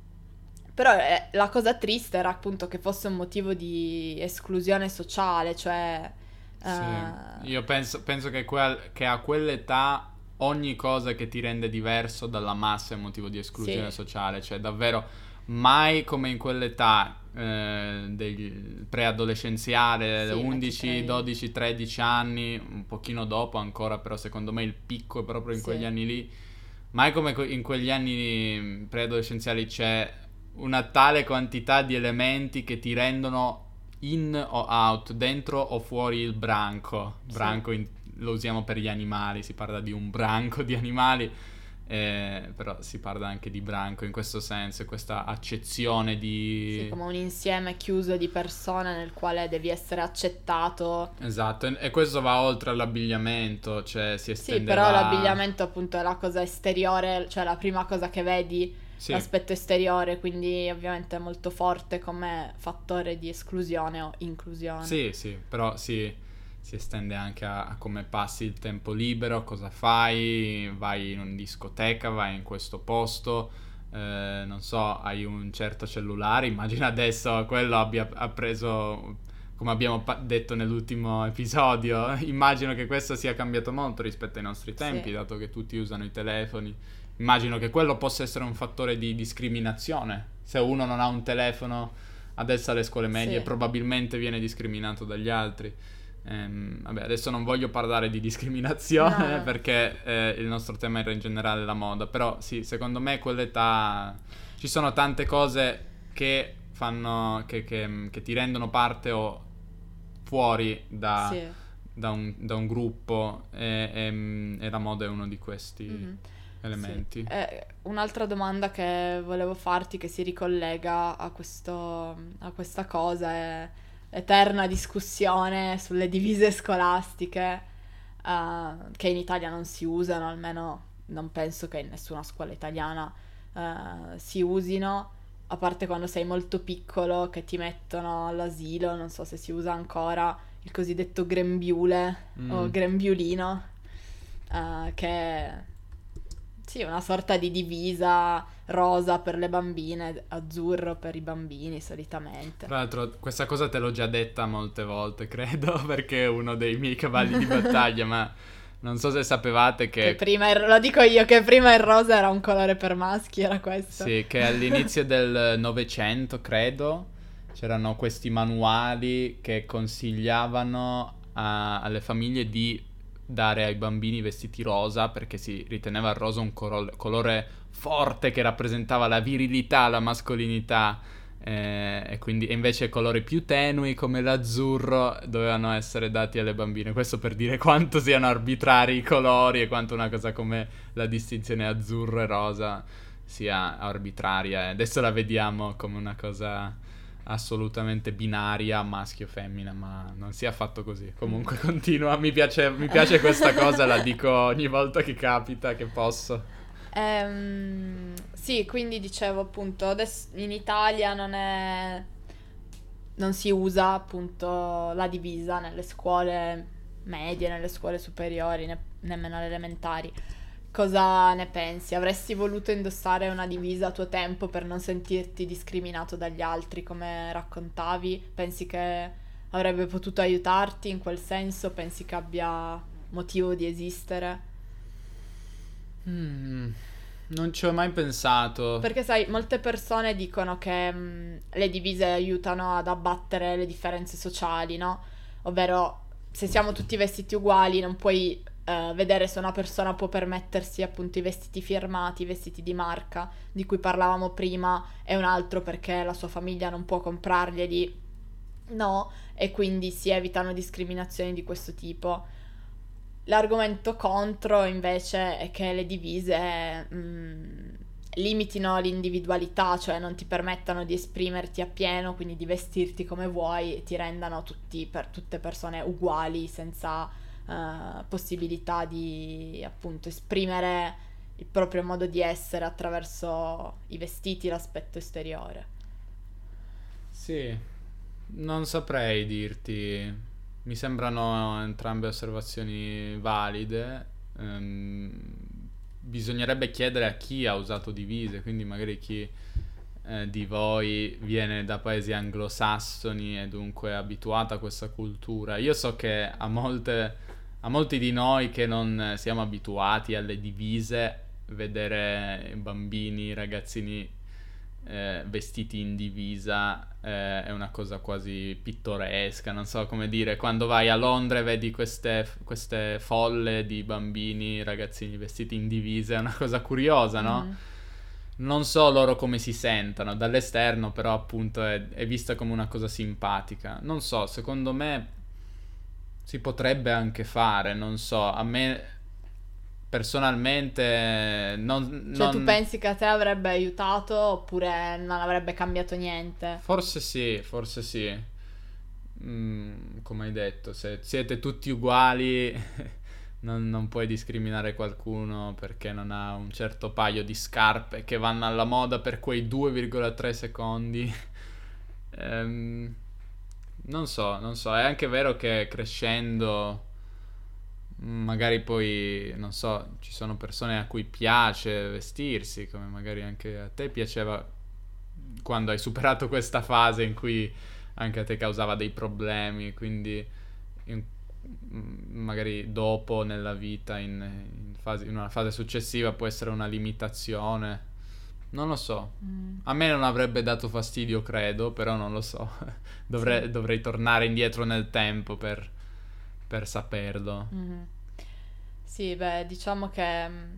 però 0.81 0.97
eh, 0.97 1.29
la 1.33 1.51
cosa 1.51 1.75
triste 1.75 2.17
era 2.17 2.31
appunto 2.31 2.67
che 2.67 2.79
fosse 2.79 3.09
un 3.09 3.13
motivo 3.13 3.53
di 3.53 4.17
esclusione 4.19 4.89
sociale, 4.89 5.55
cioè... 5.55 6.11
Sì. 6.59 6.69
Uh... 6.71 7.47
Io 7.51 7.63
penso, 7.65 8.03
penso 8.03 8.31
che, 8.31 8.47
quel, 8.47 8.89
che, 8.95 9.05
a 9.05 9.19
quell'età 9.19 10.11
ogni 10.39 10.77
cosa 10.77 11.13
che 11.13 11.29
ti 11.29 11.41
rende 11.41 11.69
diverso 11.69 12.27
dalla 12.27 12.55
massa 12.55 12.95
è 12.95 12.97
un 12.97 13.03
motivo 13.03 13.29
di 13.29 13.37
esclusione 13.37 13.91
sì. 13.91 13.97
sociale, 13.97 14.41
cioè 14.41 14.59
davvero 14.59 15.05
mai 15.49 16.03
come 16.03 16.31
in 16.31 16.39
quell'età 16.39 17.25
eh, 17.37 18.07
del 18.09 18.87
preadolescenziale, 18.89 20.29
sì, 20.29 20.33
11, 20.33 21.05
12, 21.05 21.53
13 21.53 22.01
anni, 22.01 22.57
un 22.57 22.87
pochino 22.87 23.27
dopo 23.27 23.59
ancora, 23.59 23.99
però 23.99 24.17
secondo 24.17 24.51
me 24.51 24.63
il 24.63 24.73
picco 24.73 25.21
è 25.21 25.25
proprio 25.25 25.53
in 25.53 25.59
sì. 25.59 25.65
quegli 25.65 25.85
anni 25.85 26.07
lì. 26.07 26.33
Mai 26.93 27.13
come 27.13 27.35
in 27.49 27.61
quegli 27.61 27.91
anni 27.91 28.87
preadolescenziali 28.89 29.67
c'è 29.67 30.29
una 30.61 30.83
tale 30.85 31.25
quantità 31.25 31.83
di 31.83 31.95
elementi 31.95 32.65
che 32.65 32.79
ti 32.79 32.93
rendono 32.93 33.67
in 34.01 34.35
o 34.35 34.67
out, 34.69 35.13
dentro 35.13 35.61
o 35.61 35.79
fuori 35.81 36.19
il 36.19 36.33
branco. 36.33 37.17
Branco 37.25 37.71
sì. 37.71 37.77
in, 37.77 37.87
lo 38.17 38.33
usiamo 38.33 38.65
per 38.65 38.79
gli 38.79 38.89
animali, 38.89 39.43
si 39.43 39.55
parla 39.55 39.81
di 39.81 39.93
un 39.93 40.11
branco 40.11 40.63
di 40.63 40.75
animali, 40.75 41.31
eh, 41.87 42.53
però 42.55 42.77
si 42.81 43.01
parla 43.01 43.27
anche 43.27 43.51
di 43.51 43.61
branco 43.61 44.05
in 44.05 44.13
questo 44.13 44.41
senso, 44.41 44.85
questa 44.85 45.25
accezione 45.25 46.19
di... 46.19 46.83
Sì, 46.83 46.89
come 46.89 47.03
un 47.03 47.15
insieme 47.15 47.77
chiuso 47.77 48.17
di 48.17 48.29
persone 48.29 48.97
nel 48.97 49.13
quale 49.13 49.49
devi 49.49 49.69
essere 49.69 50.01
accettato. 50.01 51.15
Esatto, 51.21 51.67
e 51.67 51.91
questo 51.91 52.21
va 52.21 52.41
oltre 52.41 52.71
all'abbigliamento, 52.71 53.83
cioè 53.83 54.17
si 54.19 54.31
estende... 54.31 54.61
Sì, 54.61 54.67
però 54.67 54.91
l'abbigliamento 54.91 55.63
appunto 55.63 55.99
è 55.99 56.03
la 56.03 56.17
cosa 56.17 56.43
esteriore, 56.43 57.27
cioè 57.29 57.45
la 57.45 57.57
prima 57.57 57.85
cosa 57.87 58.09
che 58.09 58.23
vedi 58.23 58.89
sì. 59.01 59.13
l'aspetto 59.13 59.55
esteriore, 59.55 60.21
quindi 60.21 60.69
ovviamente 60.71 61.17
è 61.17 61.19
molto 61.19 61.49
forte 61.49 61.99
come 61.99 62.53
fattore 62.59 63.19
di 63.19 63.31
esclusione 63.31 64.03
o 64.03 64.13
inclusione. 64.19 64.85
Sì, 64.85 65.11
sì, 65.15 65.39
però 65.49 65.75
si, 65.79 66.15
si 66.61 66.75
estende 66.75 67.15
anche 67.15 67.47
a, 67.47 67.65
a, 67.65 67.77
come 67.77 68.05
passi 68.05 68.45
il 68.45 68.59
tempo 68.59 68.93
libero, 68.93 69.43
cosa 69.43 69.71
fai, 69.71 70.71
vai 70.77 71.13
in 71.13 71.21
una 71.21 71.35
discoteca, 71.35 72.11
vai 72.11 72.35
in 72.35 72.43
questo 72.43 72.79
posto, 72.79 73.51
eh, 73.91 74.45
non 74.47 74.61
so, 74.61 75.01
hai 75.01 75.25
un 75.25 75.51
certo 75.51 75.87
cellulare, 75.87 76.45
immagina 76.49 76.87
adesso 76.87 77.47
quello 77.47 77.79
abbia 77.79 78.07
ha 78.13 78.29
preso 78.29 79.29
come 79.57 79.71
abbiamo 79.71 80.01
pa- 80.01 80.21
detto 80.23 80.55
nell'ultimo 80.55 81.25
episodio, 81.25 82.17
immagino 82.21 82.75
che 82.75 82.85
questo 82.87 83.15
sia 83.15 83.35
cambiato 83.35 83.73
molto 83.73 84.03
rispetto 84.03 84.37
ai 84.37 84.45
nostri 84.45 84.75
tempi, 84.75 85.09
sì. 85.09 85.15
dato 85.15 85.39
che 85.39 85.49
tutti 85.49 85.79
usano 85.79 86.05
i 86.05 86.11
telefoni 86.11 86.77
Immagino 87.21 87.59
che 87.59 87.69
quello 87.69 87.99
possa 87.99 88.23
essere 88.23 88.45
un 88.45 88.55
fattore 88.55 88.97
di 88.97 89.15
discriminazione. 89.15 90.39
Se 90.43 90.59
uno 90.59 90.87
non 90.87 91.01
ha 91.01 91.07
un 91.07 91.23
telefono 91.23 91.93
adesso 92.35 92.71
alle 92.71 92.83
scuole 92.83 93.09
medie, 93.09 93.39
sì. 93.39 93.45
probabilmente 93.45 94.17
viene 94.17 94.41
discriminato 94.41 95.05
dagli 95.05 95.29
altri. 95.29 95.73
Ehm, 96.25 96.81
vabbè, 96.83 97.03
adesso 97.03 97.29
non 97.29 97.45
voglio 97.45 97.69
parlare 97.69 98.09
di 98.09 98.21
discriminazione 98.21 99.37
no. 99.37 99.43
perché 99.45 100.03
eh, 100.03 100.35
il 100.39 100.47
nostro 100.47 100.77
tema 100.77 101.01
era 101.01 101.13
in 101.13 101.21
generale 101.21 101.63
la 101.67 101.75
moda, 101.75 102.07
però 102.07 102.41
sì, 102.41 102.65
secondo 102.65 103.01
me 103.01 103.19
quell'età 103.19 104.19
ci 104.57 104.67
sono 104.67 104.95
tante 104.95 105.27
cose 105.27 105.87
che 106.15 106.55
fanno 106.73 107.43
che, 107.45 107.65
che, 107.65 108.09
che 108.11 108.23
ti 108.23 108.33
rendono 108.33 108.71
parte 108.71 109.11
o 109.11 109.45
fuori 110.23 110.85
da, 110.89 111.29
sì. 111.31 111.43
da, 111.93 112.11
un, 112.13 112.35
da 112.39 112.55
un, 112.55 112.67
gruppo 112.67 113.49
e, 113.53 113.91
e, 113.93 114.57
e, 114.59 114.71
la 114.71 114.79
moda 114.79 115.05
è 115.05 115.09
uno 115.09 115.29
di 115.29 115.37
questi. 115.37 115.85
Mm-hmm 115.85 116.15
elementi. 116.61 117.25
Sì. 117.27 117.33
Eh, 117.33 117.67
un'altra 117.83 118.27
domanda 118.27 118.71
che 118.71 119.21
volevo 119.25 119.55
farti 119.55 119.99
che 119.99 120.09
si 120.09 120.23
ricollega 120.23 121.17
a, 121.17 121.31
questo, 121.31 122.17
a 122.39 122.51
questa 122.55 122.85
cosa 122.87 123.31
è 123.31 123.69
l'eterna 124.11 124.67
discussione 124.67 125.79
sulle 125.79 126.09
divise 126.09 126.51
scolastiche 126.51 127.63
uh, 128.25 128.91
che 128.97 129.09
in 129.09 129.17
Italia 129.17 129.51
non 129.51 129.65
si 129.65 129.85
usano, 129.85 130.29
almeno 130.29 130.89
non 131.07 131.31
penso 131.33 131.69
che 131.69 131.79
in 131.79 131.89
nessuna 131.89 132.23
scuola 132.23 132.53
italiana 132.53 133.13
uh, 133.53 134.17
si 134.17 134.43
usino, 134.43 135.11
a 135.47 135.57
parte 135.57 135.87
quando 135.87 136.07
sei 136.07 136.25
molto 136.25 136.61
piccolo 136.61 137.31
che 137.31 137.45
ti 137.45 137.57
mettono 137.57 138.29
all'asilo, 138.29 138.95
non 138.95 139.11
so 139.11 139.25
se 139.25 139.37
si 139.37 139.53
usa 139.53 139.73
ancora 139.73 140.37
il 140.63 140.71
cosiddetto 140.73 141.27
grembiule 141.27 142.17
mm. 142.39 142.51
o 142.51 142.71
grembiulino, 142.71 143.63
uh, 144.53 144.93
che 144.95 145.69
sì, 146.71 146.85
una 146.85 147.01
sorta 147.01 147.37
di 147.37 147.51
divisa 147.51 148.47
rosa 148.67 149.19
per 149.19 149.37
le 149.37 149.49
bambine, 149.49 150.27
azzurro 150.29 150.95
per 150.95 151.17
i 151.17 151.21
bambini 151.21 151.81
solitamente. 151.81 152.67
Tra 152.67 152.77
l'altro 152.77 153.11
questa 153.19 153.45
cosa 153.45 153.69
te 153.69 153.81
l'ho 153.81 153.91
già 153.91 154.07
detta 154.07 154.47
molte 154.47 154.85
volte, 154.85 155.27
credo, 155.29 155.83
perché 155.85 156.23
è 156.23 156.29
uno 156.29 156.55
dei 156.55 156.77
miei 156.77 156.95
cavalli 156.95 157.39
di 157.39 157.45
battaglia, 157.45 158.05
ma 158.05 158.33
non 158.83 158.99
so 158.99 159.11
se 159.11 159.25
sapevate 159.25 159.91
che... 159.91 160.01
che 160.01 160.15
prima 160.15 160.49
il... 160.49 160.65
Lo 160.65 160.79
dico 160.79 161.03
io, 161.03 161.25
che 161.25 161.43
prima 161.43 161.75
il 161.75 161.81
rosa 161.81 162.17
era 162.17 162.29
un 162.29 162.39
colore 162.39 162.77
per 162.77 162.95
maschi, 162.95 163.41
era 163.41 163.59
questo. 163.59 164.05
Sì, 164.05 164.27
che 164.29 164.47
all'inizio 164.47 165.03
del 165.05 165.57
Novecento, 165.59 166.41
credo, 166.41 167.07
c'erano 167.53 167.97
questi 167.97 168.31
manuali 168.31 169.39
che 169.41 169.67
consigliavano 169.67 171.15
a... 171.33 171.81
alle 171.81 172.01
famiglie 172.01 172.49
di 172.49 172.81
dare 173.33 173.65
ai 173.65 173.75
bambini 173.75 174.21
vestiti 174.21 174.63
rosa 174.63 175.09
perché 175.09 175.37
si 175.37 175.65
riteneva 175.69 176.11
il 176.11 176.17
rosa 176.17 176.41
un 176.41 176.53
coro- 176.53 176.91
colore 176.97 177.47
forte 177.71 178.31
che 178.31 178.43
rappresentava 178.43 179.07
la 179.07 179.21
virilità, 179.21 179.89
la 179.89 180.01
mascolinità 180.01 181.01
eh, 181.43 182.05
e 182.07 182.19
quindi 182.19 182.53
invece 182.53 182.91
colori 182.91 183.23
più 183.23 183.45
tenui 183.45 183.95
come 183.95 184.21
l'azzurro 184.21 185.19
dovevano 185.27 185.73
essere 185.73 186.11
dati 186.11 186.39
alle 186.39 186.55
bambine. 186.55 186.93
Questo 186.93 187.19
per 187.19 187.35
dire 187.35 187.57
quanto 187.57 187.99
siano 187.99 188.27
arbitrari 188.27 188.97
i 188.97 189.03
colori 189.03 189.63
e 189.63 189.69
quanto 189.69 189.95
una 189.95 190.09
cosa 190.09 190.33
come 190.33 190.69
la 190.93 191.07
distinzione 191.07 191.67
azzurro 191.67 192.21
e 192.21 192.27
rosa 192.27 192.85
sia 193.25 193.79
arbitraria. 193.79 194.69
Adesso 194.69 195.01
la 195.01 195.13
vediamo 195.13 195.75
come 195.77 195.97
una 195.97 196.15
cosa 196.15 196.77
assolutamente 197.31 198.13
binaria, 198.13 198.83
maschio-femmina, 198.83 199.73
ma 199.73 200.13
non 200.17 200.33
sia 200.33 200.51
affatto 200.51 200.85
così. 200.85 201.13
Comunque 201.17 201.57
continua, 201.63 202.17
mi 202.17 202.33
piace, 202.33 202.71
mi 202.71 202.89
piace 202.89 203.21
questa 203.21 203.55
cosa, 203.55 203.87
la 203.87 203.99
dico 204.01 204.31
ogni 204.31 204.67
volta 204.67 205.03
che 205.03 205.15
capita, 205.15 205.75
che 205.75 205.87
posso. 205.87 206.59
Ehm, 206.93 208.15
sì, 208.33 208.67
quindi 208.67 208.99
dicevo 209.01 209.41
appunto, 209.41 209.87
adesso 209.87 210.29
in 210.35 210.51
Italia 210.51 211.15
non 211.15 211.33
è... 211.33 212.05
non 213.17 213.33
si 213.33 213.51
usa 213.51 213.93
appunto 213.93 214.93
la 214.93 215.07
divisa 215.09 215.61
nelle 215.61 215.83
scuole 215.83 216.79
medie, 217.05 217.49
nelle 217.49 217.69
scuole 217.69 217.99
superiori, 217.99 218.67
ne- 218.67 218.79
nemmeno 219.01 219.37
alle 219.37 219.47
elementari. 219.47 220.13
Cosa 220.73 221.35
ne 221.35 221.47
pensi? 221.47 221.97
Avresti 221.97 222.35
voluto 222.35 222.71
indossare 222.71 223.29
una 223.29 223.47
divisa 223.47 223.89
a 223.89 223.91
tuo 223.91 224.09
tempo 224.09 224.47
per 224.47 224.65
non 224.65 224.79
sentirti 224.79 225.45
discriminato 225.45 226.17
dagli 226.17 226.41
altri, 226.43 226.85
come 226.85 227.33
raccontavi? 227.33 228.31
Pensi 228.35 228.67
che 228.67 229.11
avrebbe 229.51 229.87
potuto 229.87 230.21
aiutarti 230.21 230.89
in 230.89 230.99
quel 230.99 231.19
senso? 231.19 231.73
Pensi 231.73 232.05
che 232.05 232.15
abbia 232.15 232.81
motivo 233.11 233.55
di 233.55 233.67
esistere? 233.67 234.49
Mm, 236.09 236.71
non 237.29 237.53
ci 237.53 237.67
ho 237.67 237.73
mai 237.73 237.91
pensato. 237.91 238.79
Perché 238.81 239.03
sai, 239.03 239.27
molte 239.29 239.59
persone 239.59 240.15
dicono 240.15 240.57
che 240.57 240.93
mh, 240.93 241.41
le 241.53 241.69
divise 241.69 242.05
aiutano 242.05 242.77
ad 242.77 242.87
abbattere 242.87 243.57
le 243.57 243.67
differenze 243.67 244.17
sociali, 244.17 244.77
no? 244.77 245.03
Ovvero, 245.43 246.03
se 246.31 246.47
siamo 246.47 246.71
tutti 246.71 246.97
vestiti 246.97 247.35
uguali, 247.35 247.81
non 247.81 247.97
puoi 247.97 248.41
eh, 248.71 248.93
vedere 248.95 249.27
se 249.27 249.39
una 249.39 249.53
persona 249.53 249.95
può 249.95 250.09
permettersi 250.09 250.83
appunto 250.83 251.19
i 251.19 251.23
vestiti 251.23 251.61
firmati, 251.61 252.23
i 252.23 252.27
vestiti 252.27 252.63
di 252.63 252.73
marca 252.73 253.29
di 253.51 253.67
cui 253.67 253.79
parlavamo 253.79 254.31
prima 254.31 254.85
e 255.03 255.17
un 255.17 255.25
altro 255.25 255.61
perché 255.61 256.05
la 256.05 256.15
sua 256.15 256.29
famiglia 256.29 256.71
non 256.71 256.85
può 256.85 257.01
comprarglieli. 257.01 258.09
No, 258.69 259.11
e 259.35 259.51
quindi 259.51 259.91
si 259.91 260.11
evitano 260.11 260.53
discriminazioni 260.53 261.33
di 261.33 261.43
questo 261.43 261.75
tipo. 261.75 262.27
L'argomento 263.25 263.97
contro 263.97 264.65
invece 264.65 265.39
è 265.39 265.51
che 265.51 265.73
le 265.73 265.87
divise 265.87 266.87
mh, 266.89 266.97
mm, 266.97 267.69
limitino 268.15 268.79
l'individualità, 268.79 269.79
cioè 269.79 269.99
non 269.99 270.15
ti 270.15 270.25
permettano 270.25 270.85
di 270.85 270.95
esprimerti 270.95 271.61
appieno, 271.61 272.15
quindi 272.15 272.37
di 272.37 272.47
vestirti 272.47 273.05
come 273.05 273.27
vuoi 273.27 273.77
e 273.77 273.83
ti 273.83 273.97
rendano 273.97 274.43
tutti 274.45 274.87
per 274.87 275.07
tutte 275.09 275.39
persone 275.41 275.81
uguali 275.81 276.47
senza 276.47 277.11
uh, 277.51 278.05
possibilità 278.09 278.85
di 278.85 279.63
appunto 279.65 280.09
esprimere 280.09 281.09
il 281.37 281.47
proprio 281.47 281.83
modo 281.83 282.07
di 282.07 282.21
essere 282.21 282.65
attraverso 282.65 283.79
i 283.89 283.99
vestiti, 283.99 284.49
l'aspetto 284.49 284.99
esteriore. 284.99 285.79
Sì, 287.11 287.57
non 288.27 288.67
saprei 288.67 289.27
dirti. 289.27 290.29
Mi 290.63 290.77
sembrano 290.77 291.63
entrambe 291.63 292.09
osservazioni 292.09 293.19
valide. 293.19 294.07
Um, 294.37 295.11
bisognerebbe 295.99 296.71
chiedere 296.71 297.07
a 297.07 297.15
chi 297.15 297.47
ha 297.47 297.55
usato 297.55 297.91
divise, 297.91 298.43
quindi 298.43 298.65
magari 298.65 298.99
chi 298.99 299.29
eh, 300.03 300.29
di 300.29 300.45
voi 300.45 301.17
viene 301.21 301.65
da 301.65 301.79
paesi 301.79 302.13
anglosassoni 302.13 303.41
e 303.41 303.49
dunque 303.49 303.91
è 303.91 303.95
abituata 303.95 304.57
a 304.57 304.59
questa 304.59 304.89
cultura. 304.89 305.57
Io 305.57 305.73
so 305.73 305.97
che 305.97 306.31
a 306.37 306.49
molte 306.49 307.17
a 307.61 307.69
molti 307.69 307.99
di 307.99 308.13
noi 308.13 308.51
che 308.51 308.67
non 308.67 309.15
siamo 309.17 309.43
abituati 309.43 310.15
alle 310.15 310.41
divise, 310.41 311.25
vedere 311.47 312.53
bambini, 312.57 313.35
ragazzini 313.35 314.09
eh, 314.85 315.25
vestiti 315.27 315.79
in 315.79 315.95
divisa 315.95 316.89
eh, 317.03 317.45
è 317.45 317.51
una 317.51 317.71
cosa 317.71 317.99
quasi 317.99 318.59
pittoresca, 318.61 319.53
non 319.53 319.67
so 319.67 319.87
come 319.87 320.09
dire, 320.09 320.37
quando 320.37 320.67
vai 320.67 320.89
a 320.89 320.97
Londra 320.97 321.39
e 321.39 321.43
vedi 321.43 321.71
queste, 321.71 322.27
queste 322.45 322.99
folle 322.99 323.67
di 323.67 323.83
bambini, 323.83 324.63
ragazzini 324.63 325.17
vestiti 325.17 325.55
in 325.55 325.69
divisa, 325.69 326.17
è 326.17 326.19
una 326.19 326.35
cosa 326.37 326.61
curiosa, 326.61 327.21
no? 327.21 327.45
Mm. 327.45 327.53
Non 328.37 328.65
so 328.65 328.91
loro 328.91 329.17
come 329.17 329.39
si 329.39 329.53
sentano 329.53 330.15
dall'esterno, 330.15 330.93
però 330.93 331.13
appunto 331.13 331.63
è, 331.63 331.89
è 331.89 332.07
vista 332.07 332.35
come 332.35 332.53
una 332.53 332.69
cosa 332.69 332.89
simpatica. 332.89 333.81
Non 333.83 334.01
so, 334.01 334.27
secondo 334.27 334.73
me 334.73 335.19
si 336.23 336.39
potrebbe 336.39 336.93
anche 336.93 337.25
fare, 337.25 337.75
non 337.75 337.99
so, 337.99 338.31
a 338.31 338.43
me 338.43 338.99
personalmente 339.91 341.57
non... 341.59 342.13
Cioè 342.15 342.27
non... 342.27 342.31
tu 342.31 342.45
pensi 342.45 342.79
che 342.79 342.87
a 342.87 342.95
te 342.95 343.05
avrebbe 343.05 343.49
aiutato 343.49 344.17
oppure 344.17 344.97
non 344.97 345.19
avrebbe 345.19 345.53
cambiato 345.53 345.97
niente? 345.97 346.59
Forse 346.61 347.01
sì, 347.01 347.41
forse 347.43 347.83
sì. 347.83 348.29
Mm, 349.23 349.99
come 350.03 350.27
hai 350.27 350.33
detto, 350.33 350.73
se 350.73 351.01
siete 351.03 351.41
tutti 351.41 351.71
uguali 351.71 352.55
non, 353.41 353.69
non, 353.69 353.89
puoi 353.89 354.07
discriminare 354.07 354.75
qualcuno 354.75 355.55
perché 355.59 355.93
non 355.93 356.13
ha 356.13 356.37
un 356.37 356.53
certo 356.53 356.93
paio 356.93 357.25
di 357.25 357.35
scarpe 357.35 358.05
che 358.05 358.17
vanno 358.17 358.47
alla 358.47 358.65
moda 358.65 359.01
per 359.01 359.19
quei 359.19 359.49
2,3 359.49 360.31
secondi. 360.31 361.13
ehm 362.17 362.95
non 363.91 364.07
so, 364.07 364.39
non 364.39 364.57
so, 364.57 364.75
è 364.75 364.83
anche 364.83 365.07
vero 365.07 365.37
che 365.37 365.67
crescendo 365.69 366.87
magari 368.03 368.61
poi, 368.63 369.35
non 369.37 369.53
so, 369.53 369.97
ci 370.01 370.13
sono 370.13 370.37
persone 370.37 370.79
a 370.79 370.87
cui 370.87 371.05
piace 371.05 371.89
vestirsi, 371.89 372.67
come 372.67 372.87
magari 372.87 373.23
anche 373.23 373.59
a 373.59 373.69
te 373.69 373.91
piaceva 373.91 374.47
quando 375.43 375.71
hai 375.71 375.79
superato 375.79 376.29
questa 376.29 376.63
fase 376.63 377.03
in 377.03 377.15
cui 377.15 377.53
anche 377.95 378.21
a 378.21 378.25
te 378.25 378.37
causava 378.37 378.75
dei 378.75 378.91
problemi, 378.91 379.75
quindi 379.75 380.27
in, 380.85 381.03
magari 382.13 382.73
dopo 382.73 383.23
nella 383.23 383.55
vita, 383.55 383.99
in, 383.99 384.13
in, 384.21 384.75
fase, 384.81 385.05
in 385.05 385.17
una 385.17 385.29
fase 385.29 385.51
successiva 385.51 386.13
può 386.13 386.27
essere 386.27 386.51
una 386.51 386.67
limitazione 386.67 387.89
non 388.51 388.69
lo 388.69 388.77
so. 388.77 389.13
Mm. 389.25 389.59
A 389.65 389.73
me 389.73 389.89
non 389.89 390.03
avrebbe 390.03 390.43
dato 390.43 390.69
fastidio, 390.69 391.23
credo, 391.23 391.73
però 391.73 391.97
non 391.97 392.13
lo 392.13 392.21
so. 392.21 392.49
Dovrei, 393.07 393.43
sì. 393.43 393.51
dovrei 393.51 393.81
tornare 393.81 394.27
indietro 394.27 394.65
nel 394.65 394.91
tempo 394.91 395.37
per, 395.37 395.69
per 396.47 396.69
saperlo. 396.69 397.49
Mm-hmm. 397.53 397.83
Sì, 398.85 399.17
beh, 399.17 399.47
diciamo 399.47 399.89
che 399.89 400.29
mm, 400.29 400.55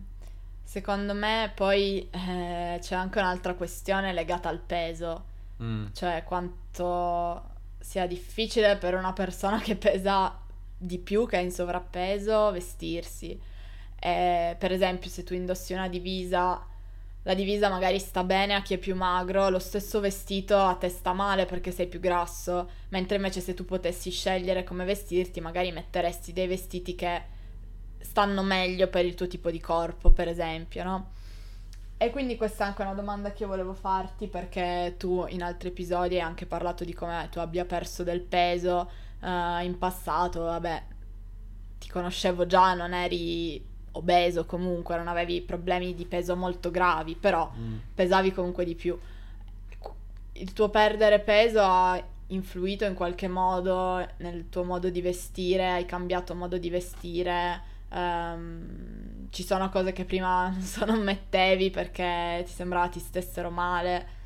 secondo 0.63 1.13
me 1.15 1.51
poi 1.55 2.07
eh, 2.11 2.77
c'è 2.79 2.95
anche 2.95 3.19
un'altra 3.19 3.55
questione 3.55 4.13
legata 4.13 4.49
al 4.49 4.59
peso. 4.59 5.25
Mm. 5.61 5.87
Cioè 5.93 6.23
quanto 6.23 7.51
sia 7.79 8.05
difficile 8.07 8.77
per 8.77 8.93
una 8.93 9.13
persona 9.13 9.59
che 9.59 9.75
pesa 9.75 10.39
di 10.77 10.99
più, 10.99 11.27
che 11.27 11.37
è 11.37 11.41
in 11.41 11.51
sovrappeso, 11.51 12.51
vestirsi. 12.51 13.39
E, 13.99 14.55
per 14.59 14.71
esempio, 14.71 15.09
se 15.09 15.23
tu 15.23 15.33
indossi 15.33 15.73
una 15.73 15.87
divisa 15.87 16.65
la 17.23 17.33
divisa 17.33 17.69
magari 17.69 17.99
sta 17.99 18.23
bene 18.23 18.53
a 18.53 18.61
chi 18.61 18.73
è 18.73 18.77
più 18.77 18.95
magro, 18.95 19.49
lo 19.49 19.59
stesso 19.59 19.99
vestito 19.99 20.57
a 20.57 20.75
te 20.75 20.89
sta 20.89 21.13
male 21.13 21.45
perché 21.45 21.71
sei 21.71 21.87
più 21.87 21.99
grasso, 21.99 22.69
mentre 22.89 23.15
invece 23.15 23.39
se 23.39 23.53
tu 23.53 23.65
potessi 23.65 24.11
scegliere 24.11 24.63
come 24.63 24.83
vestirti, 24.83 25.39
magari 25.39 25.71
metteresti 25.71 26.33
dei 26.33 26.47
vestiti 26.47 26.95
che 26.95 27.21
stanno 27.99 28.43
meglio 28.43 28.87
per 28.89 29.05
il 29.05 29.15
tuo 29.15 29.27
tipo 29.27 29.49
di 29.49 29.59
corpo, 29.59 30.11
per 30.11 30.27
esempio, 30.27 30.83
no? 30.83 31.11
E 31.97 32.09
quindi 32.09 32.35
questa 32.35 32.65
è 32.65 32.67
anche 32.67 32.81
una 32.81 32.93
domanda 32.93 33.31
che 33.31 33.43
io 33.43 33.49
volevo 33.49 33.73
farti 33.73 34.27
perché 34.27 34.95
tu 34.97 35.25
in 35.29 35.41
altri 35.41 35.69
episodi 35.69 36.15
hai 36.15 36.21
anche 36.21 36.45
parlato 36.45 36.83
di 36.83 36.93
come 36.93 37.29
tu 37.31 37.39
abbia 37.39 37.63
perso 37.63 38.03
del 38.03 38.19
peso 38.19 38.91
uh, 39.21 39.63
in 39.63 39.77
passato, 39.79 40.41
vabbè, 40.41 40.83
ti 41.79 41.87
conoscevo 41.87 42.45
già, 42.45 42.73
non 42.73 42.93
eri 42.93 43.71
obeso 43.93 44.45
comunque, 44.45 44.97
non 44.97 45.07
avevi 45.07 45.41
problemi 45.41 45.93
di 45.93 46.05
peso 46.05 46.35
molto 46.35 46.71
gravi, 46.71 47.15
però 47.15 47.51
mm. 47.55 47.75
pesavi 47.95 48.31
comunque 48.31 48.65
di 48.65 48.75
più. 48.75 48.97
Il 50.33 50.53
tuo 50.53 50.69
perdere 50.69 51.19
peso 51.19 51.61
ha 51.61 52.01
influito 52.27 52.85
in 52.85 52.93
qualche 52.93 53.27
modo 53.27 54.05
nel 54.17 54.49
tuo 54.49 54.63
modo 54.63 54.89
di 54.89 55.01
vestire, 55.01 55.69
hai 55.69 55.85
cambiato 55.85 56.33
modo 56.33 56.57
di 56.57 56.69
vestire, 56.69 57.61
um, 57.89 59.27
ci 59.29 59.43
sono 59.43 59.69
cose 59.69 59.91
che 59.91 60.05
prima 60.05 60.49
non, 60.53 60.61
so, 60.61 60.85
non 60.85 61.01
mettevi 61.03 61.69
perché 61.69 62.43
ti 62.45 62.51
sembrava 62.51 62.87
ti 62.87 62.99
stessero 62.99 63.49
male. 63.49 64.21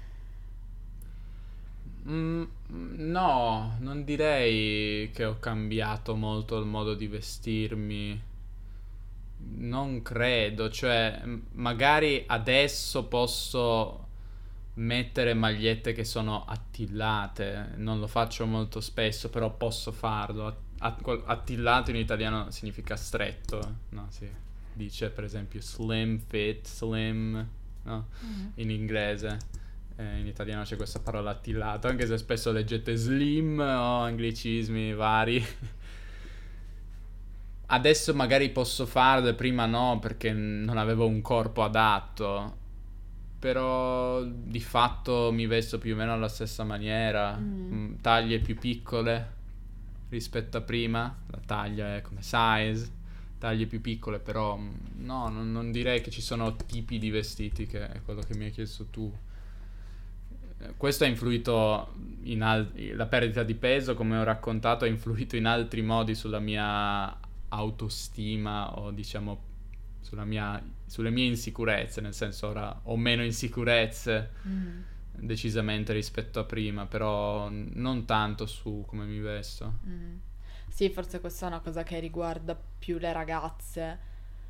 Mm, 2.08 2.44
no, 2.70 3.76
non 3.80 4.06
direi 4.06 5.12
che 5.12 5.26
ho 5.26 5.40
cambiato 5.40 6.16
molto 6.16 6.58
il 6.58 6.66
modo 6.66 6.94
di 6.94 7.08
vestirmi 7.08 8.27
non 9.56 10.02
credo, 10.02 10.70
cioè 10.70 11.22
magari 11.54 12.24
adesso 12.28 13.06
posso 13.06 14.06
mettere 14.78 15.34
magliette 15.34 15.94
che 15.94 16.04
sono 16.04 16.46
attillate, 16.46 17.74
non 17.78 18.00
lo 18.00 18.08
faccio 18.08 18.46
molto 18.46 18.80
spesso, 18.80 19.30
però 19.30 19.52
posso 19.52 19.92
farlo. 19.92 20.66
Attillato 20.80 21.90
in 21.90 21.96
italiano 21.96 22.52
significa 22.52 22.96
stretto, 22.96 23.78
no, 23.90 24.06
sì. 24.10 24.30
Dice 24.74 25.10
per 25.10 25.24
esempio 25.24 25.60
slim 25.60 26.20
fit, 26.20 26.68
slim, 26.68 27.48
no? 27.84 28.08
Mm. 28.24 28.48
In 28.56 28.70
inglese. 28.70 29.40
Eh, 29.96 30.20
in 30.20 30.28
italiano 30.28 30.62
c'è 30.62 30.76
questa 30.76 31.00
parola 31.00 31.32
attillato, 31.32 31.88
anche 31.88 32.06
se 32.06 32.20
spesso 32.20 32.52
leggete 32.52 32.96
slim 32.96 33.58
o 33.58 34.02
anglicismi 34.02 34.94
vari. 34.94 35.44
Adesso 37.70 38.14
magari 38.14 38.50
posso 38.50 38.86
farle, 38.86 39.34
prima 39.34 39.66
no, 39.66 40.00
perché 40.00 40.32
non 40.32 40.78
avevo 40.78 41.06
un 41.06 41.22
corpo 41.22 41.64
adatto. 41.64 42.66
Però 43.40 44.24
di 44.24 44.60
fatto 44.62 45.32
mi 45.34 45.46
vesto 45.48 45.78
più 45.78 45.94
o 45.94 45.98
meno 45.98 46.14
alla 46.14 46.30
stessa 46.30 46.64
maniera, 46.64 47.38
mm. 47.38 47.74
mm 47.74 47.96
taglie 48.02 48.40
più 48.40 48.58
piccole 48.58 49.36
rispetto 50.10 50.58
a 50.58 50.62
prima, 50.62 51.14
la 51.28 51.40
taglia 51.46 51.98
è 51.98 52.02
come 52.02 52.22
size, 52.22 52.90
taglie 53.38 53.66
più 53.68 53.82
piccole, 53.82 54.20
però 54.20 54.58
mm, 54.58 54.70
no, 55.00 55.28
non, 55.28 55.52
non 55.52 55.72
direi 55.72 56.02
che 56.02 56.10
ci 56.10 56.22
sono 56.22 56.56
tipi 56.56 56.98
di 56.98 57.10
vestiti, 57.10 57.68
che 57.68 57.92
è 57.92 58.02
quello 58.02 58.22
che 58.22 58.36
mi 58.38 58.46
hai 58.46 58.52
chiesto 58.52 58.86
tu. 58.86 59.14
Questo 60.76 61.04
ha 61.04 61.08
influito 61.08 61.94
in 62.24 62.42
al- 62.42 62.72
la 62.96 63.06
perdita 63.06 63.44
di 63.44 63.54
peso, 63.54 63.94
come 63.94 64.18
ho 64.18 64.24
raccontato, 64.24 64.86
ha 64.86 64.88
influito 64.88 65.36
in 65.36 65.46
altri 65.46 65.82
modi 65.82 66.16
sulla 66.16 66.40
mia 66.40 67.26
autostima 67.50 68.78
o 68.80 68.92
diciamo 68.92 69.48
mia, 70.24 70.62
sulle 70.86 71.10
mie 71.10 71.26
insicurezze, 71.26 72.02
nel 72.02 72.14
senso 72.14 72.48
ora 72.48 72.80
ho 72.84 72.96
meno 72.96 73.24
insicurezze 73.24 74.32
mm. 74.48 74.80
decisamente 75.14 75.94
rispetto 75.94 76.40
a 76.40 76.44
prima, 76.44 76.86
però 76.86 77.50
non 77.50 78.06
tanto 78.06 78.46
su 78.46 78.84
come 78.88 79.06
mi 79.06 79.20
vesto. 79.20 79.80
Mm. 79.86 80.18
Sì, 80.70 80.90
forse 80.90 81.20
questa 81.20 81.46
è 81.46 81.50
una 81.50 81.60
cosa 81.60 81.84
che 81.84 82.00
riguarda 82.00 82.56
più 82.56 82.98
le 83.00 83.12
ragazze. 83.12 84.00